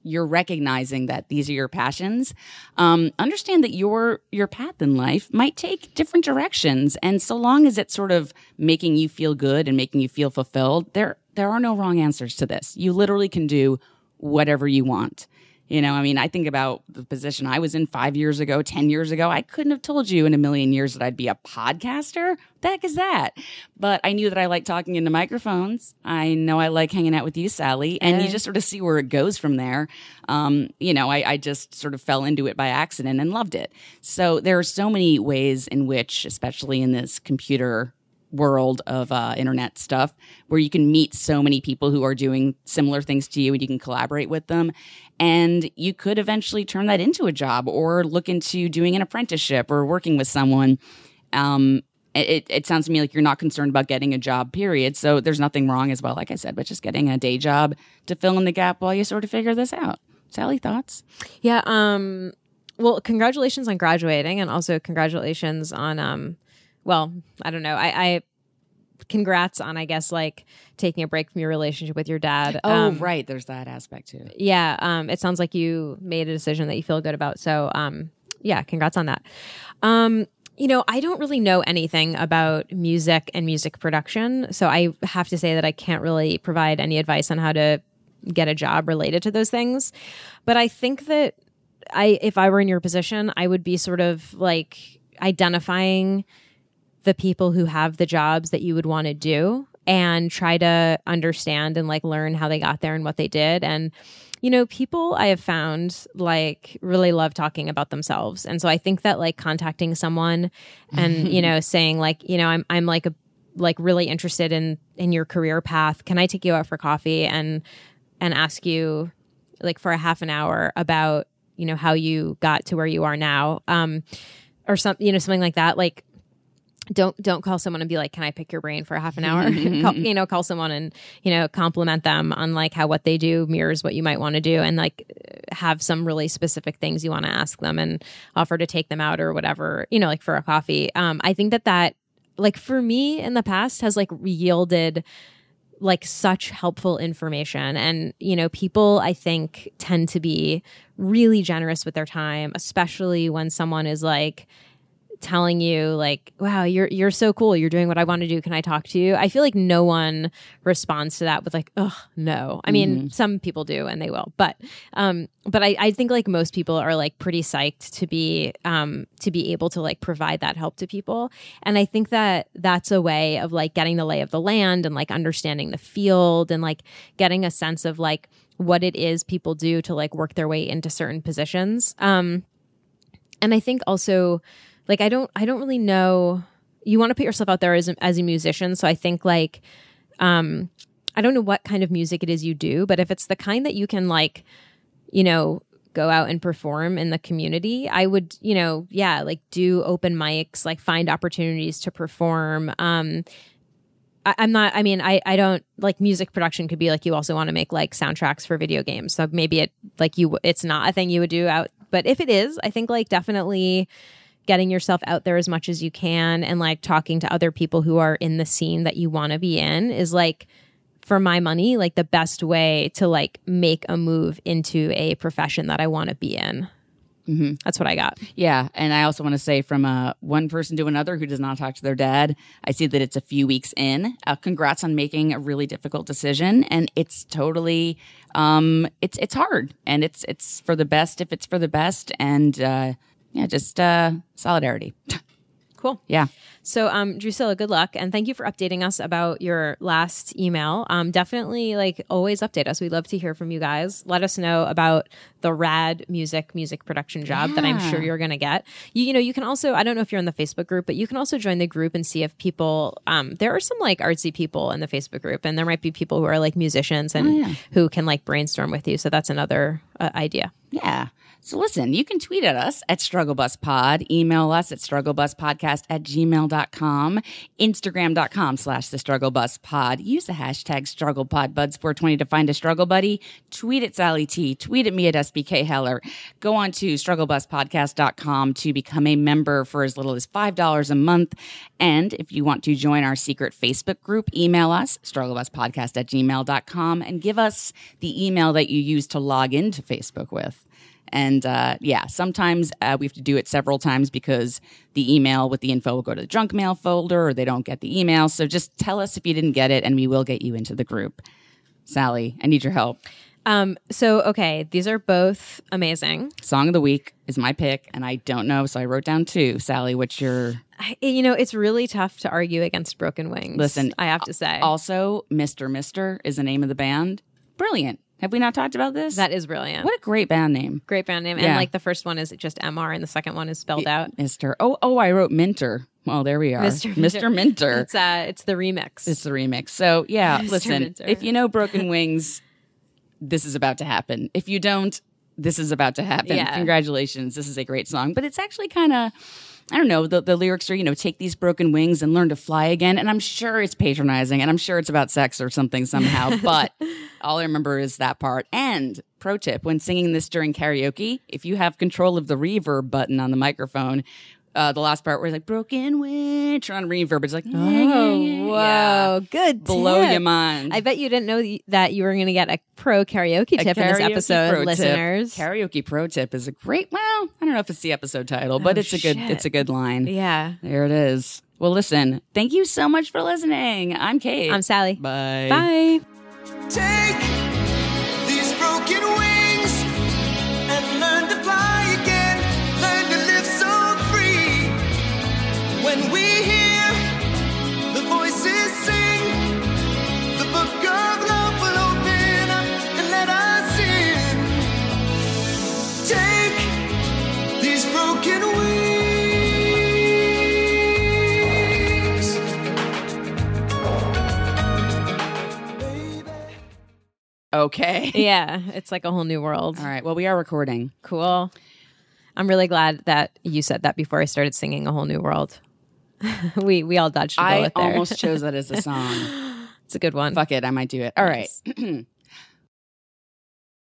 [0.07, 2.35] you're recognizing that these are your passions
[2.77, 6.97] um, understand that your your path in life might take different directions.
[7.03, 10.31] And so long as it's sort of making you feel good and making you feel
[10.31, 12.77] fulfilled there there are no wrong answers to this.
[12.77, 13.79] You literally can do
[14.19, 15.27] whatever you want
[15.69, 18.62] you know i mean i think about the position i was in five years ago
[18.62, 19.31] ten years ago.
[19.31, 22.31] I couldn't have told you in a million years that i'd be a podcaster.
[22.31, 23.31] What the heck is that?
[23.79, 25.95] But i knew that i like talking into microphones.
[26.05, 28.81] I know i like hanging out with you sally and you just sort of see
[28.81, 29.89] where it goes from there.
[30.29, 33.55] Um, you know I, I just sort of fell into it by accident and loved
[33.55, 33.73] it.
[34.01, 37.93] So there are so many ways in which especially in this computer
[38.37, 40.16] world of uh, internet stuff
[40.49, 43.62] where you can meet so many people who are doing similar things to you and
[43.62, 44.72] you can collaborate with them
[45.18, 49.70] and you could eventually turn that into a job or look into doing an apprenticeship
[49.70, 50.78] or working with someone
[51.32, 51.82] um,
[52.14, 55.20] it, it sounds to me like you're not concerned about getting a job period so
[55.20, 57.74] there's nothing wrong as well like i said but just getting a day job
[58.07, 59.99] to fill in the gap while you sort of figure this out
[60.30, 61.03] sally thoughts
[61.43, 61.62] Yeah.
[61.66, 62.32] Um.
[62.78, 66.37] Well, congratulations on graduating, and also congratulations on um.
[66.87, 67.12] Well,
[67.43, 67.74] I don't know.
[67.74, 68.22] I, I
[69.09, 70.47] congrats on I guess like
[70.78, 72.59] taking a break from your relationship with your dad.
[72.64, 74.76] oh Um, right there's that aspect too Yeah.
[74.78, 75.11] Um.
[75.11, 77.39] It sounds like you made a decision that you feel good about.
[77.39, 78.11] So um.
[78.41, 78.62] Yeah.
[78.62, 79.22] Congrats on that.
[79.82, 80.26] Um.
[80.57, 85.28] You know, I don't really know anything about music and music production, so I have
[85.28, 87.82] to say that I can't really provide any advice on how to
[88.32, 89.93] get a job related to those things.
[90.47, 91.34] But I think that
[91.93, 94.78] I if I were in your position, I would be sort of like
[95.20, 96.24] identifying
[97.07, 100.99] the people who have the jobs that you would want to do and try to
[101.07, 103.65] understand and like learn how they got there and what they did.
[103.65, 103.91] And
[104.43, 108.45] you know people i have found like really love talking about themselves.
[108.45, 110.51] And so i think that like contacting someone
[110.95, 113.15] and you know saying like you know i'm i'm like a
[113.57, 117.25] like really interested in in your career path, can I take you out for coffee
[117.25, 117.63] and
[118.21, 119.11] and ask you
[119.63, 121.27] like for a half an hour about
[121.57, 124.03] you know how you got to where you are now um
[124.69, 125.77] or some you know something like that?
[125.77, 126.05] Like
[126.93, 129.16] don't don't call someone and be like can i pick your brain for a half
[129.18, 129.43] an hour?
[129.82, 133.18] Call, you know call someone and you know compliment them on like how what they
[133.18, 135.11] do mirrors what you might want to do and like
[135.53, 139.01] have some really specific things you want to ask them and offer to take them
[139.01, 140.95] out or whatever you know like for a coffee.
[140.95, 141.97] Um i think that that
[142.39, 145.05] like for me in the past has like yielded
[145.80, 150.62] like such helpful information and you know people i think tend to be
[150.97, 154.47] really generous with their time especially when someone is like
[155.21, 157.57] telling you like wow you're you're so cool.
[157.57, 158.41] You're doing what i want to do.
[158.43, 159.14] Can i talk to you?
[159.14, 160.31] I feel like no one
[160.64, 162.61] responds to that with like ugh no.
[162.64, 163.09] I mean Mm-hmm.
[163.09, 164.57] some people do and they will but
[164.93, 169.07] um but I, I think like most people are like pretty psyched to be um
[169.21, 171.31] to be able to like provide that help to people.
[171.62, 174.87] And i think that that's a way of like getting the lay of the land
[174.87, 176.83] and like understanding the field and like
[177.17, 180.67] getting a sense of like what it is people do to like work their way
[180.67, 181.95] into certain positions.
[181.99, 182.45] Um
[183.43, 184.41] and i think also
[184.89, 186.43] like i don't i don't really know
[186.84, 189.24] you want to put yourself out there as a, as a musician so i think
[189.24, 189.61] like
[190.18, 190.68] um
[191.14, 193.37] i don't know what kind of music it is you do but if it's the
[193.37, 194.45] kind that you can like
[195.11, 195.62] you know
[195.93, 200.14] go out and perform in the community i would you know yeah like do open
[200.14, 203.24] mics like find opportunities to perform um
[204.26, 204.74] I, I'm not.
[204.74, 206.68] I mean, I I don't like music production.
[206.68, 209.14] Could be like you also want to make like soundtracks for video games.
[209.14, 210.37] So maybe it like you.
[210.43, 211.68] It's not a thing you would do out.
[211.91, 213.89] But if it is, I think like definitely
[214.47, 217.83] getting yourself out there as much as you can and like talking to other people
[217.83, 220.47] who are in the scene that you want to be in is like
[221.05, 225.69] for my money like the best way to like make a move into a profession
[225.69, 226.69] that I want to be in.
[227.29, 227.55] Mm-hmm.
[227.65, 228.19] That's what I got.
[228.37, 231.41] Yeah, and I also want to say from uh, one person to another who does
[231.41, 234.17] not talk to their dad, I see that it's a few weeks in.
[234.27, 237.99] Uh, congrats on making a really difficult decision, and it's totally,
[238.35, 242.13] um, it's it's hard, and it's it's for the best if it's for the best,
[242.21, 242.93] and uh,
[243.37, 244.95] yeah, just uh, solidarity.
[245.76, 246.01] Cool.
[246.09, 246.26] yeah,
[246.62, 250.87] So, um, Drusilla, good luck, and thank you for updating us about your last email.
[250.89, 252.80] Um, definitely, like always, update us.
[252.80, 254.03] We'd love to hear from you guys.
[254.07, 255.09] Let us know about
[255.43, 258.66] the rad music music production job that I'm sure you're going to get.
[258.95, 259.74] You, you know, you can also.
[259.74, 261.68] I don't know if you're in the Facebook group, but you can also join the
[261.68, 263.01] group and see if people.
[263.07, 265.93] Um, there are some like artsy people in the Facebook group, and there might be
[265.93, 267.55] people who are like musicians and yeah.
[267.72, 268.97] who can like brainstorm with you.
[268.97, 270.53] So that's another uh, idea.
[270.70, 271.09] Yeah.
[271.47, 277.21] So listen, you can tweet at us at StruggleBusPod, email us at StruggleBusPodcast at gmail.com,
[277.61, 280.05] Instagram.com slash the StruggleBusPod.
[280.05, 283.21] Use the hashtag StrugglePodBuds420 to find a struggle buddy.
[283.53, 284.57] Tweet at Sally T.
[284.57, 286.03] Tweet at me at SBK Heller.
[286.41, 291.37] Go on to StruggleBusPodcast.com to become a member for as little as $5 a month.
[291.79, 297.03] And if you want to join our secret Facebook group, email us, StruggleBusPodcast at gmail.com,
[297.03, 300.66] and give us the email that you use to log into Facebook with.
[301.09, 304.61] And uh, yeah, sometimes uh, we have to do it several times because
[304.95, 307.65] the email with the info will go to the junk mail folder or they don't
[307.65, 308.29] get the email.
[308.29, 310.75] So just tell us if you didn't get it and we will get you into
[310.75, 311.23] the group.
[311.85, 312.99] Sally, I need your help.
[313.47, 316.33] Um, so okay, these are both amazing.
[316.43, 319.25] Song of the week is my pick, and I don't know, so I wrote down
[319.25, 319.61] two.
[319.61, 323.57] Sally, what's your I, you know, it's really tough to argue against Broken Wings.
[323.57, 325.71] Listen, I have to say also Mr.
[325.71, 327.23] Mister is the name of the band?
[327.57, 328.01] Brilliant.
[328.21, 329.17] Have we not talked about this?
[329.17, 329.85] that is brilliant.
[329.85, 330.81] what a great band name.
[330.87, 331.47] great band name, Yeah.
[331.49, 332.93] and like the first one is just Mr.
[332.93, 334.17] and the second one is spelled out.
[334.19, 334.57] Mister.
[334.61, 335.87] Oh, oh, I wrote Minter.
[336.07, 336.62] Well, there we are.
[336.62, 336.95] Mr.
[336.95, 337.33] Mr.
[337.33, 337.81] Minter.
[337.81, 339.07] It's uh, it's the remix.
[339.09, 339.71] It's the remix.
[339.71, 340.51] So yeah, Mr.
[340.51, 340.83] listen.
[340.83, 341.05] Minter.
[341.07, 342.41] If you know Broken Wings,
[343.21, 344.31] this is about to happen.
[344.33, 345.01] If you don't,
[345.37, 346.37] this is about to happen.
[346.37, 346.55] Yeah.
[346.55, 347.35] Congratulations.
[347.35, 348.14] This is a great song.
[348.14, 349.12] But it's actually kind of
[349.73, 352.29] I don't know, the, the lyrics are, you know, take these broken wings and learn
[352.29, 352.99] to fly again.
[352.99, 356.37] And I'm sure it's patronizing and I'm sure it's about sex or something somehow.
[356.43, 356.73] but
[357.21, 358.47] all I remember is that part.
[358.53, 362.91] And pro tip when singing this during karaoke, if you have control of the reverb
[362.91, 364.05] button on the microphone,
[364.57, 367.23] uh, the last part where it's like broken wing, turn on reverb.
[367.25, 370.11] It's like, oh, whoa, good, blow tip.
[370.13, 370.73] your mind.
[370.75, 373.65] I bet you didn't know that you were going to get a pro karaoke A
[373.65, 374.67] tip in this episode, pro tip.
[374.67, 375.37] listeners.
[375.37, 376.91] Karaoke pro tip is a great.
[376.91, 377.01] Well,
[377.41, 379.17] I don't know if it's the episode title, but Oh, it's a good.
[379.19, 380.07] It's a good line.
[380.07, 381.43] yeah, There it is.
[381.59, 382.21] Well, listen.
[382.35, 383.95] Thank you so much for listening.
[383.97, 384.51] I'm Kate.
[384.53, 384.95] I'm Sally.
[384.95, 385.47] Bye.
[385.49, 386.01] Bye.
[386.69, 387.36] Take
[417.65, 418.11] Okay.
[418.15, 419.79] Yeah, it's like a whole new world.
[419.79, 420.05] All right.
[420.05, 420.93] Well, we are recording.
[421.03, 421.53] Cool.
[422.37, 425.59] I'm really glad that you said that before I started singing a whole new world.
[426.57, 427.85] we we all dodged a I bullet there.
[427.85, 429.69] I almost chose that as a song.
[429.85, 430.35] it's a good one.
[430.35, 430.65] Fuck it.
[430.65, 431.13] I might do it.
[431.17, 431.49] All right.
[431.77, 432.05] Nice.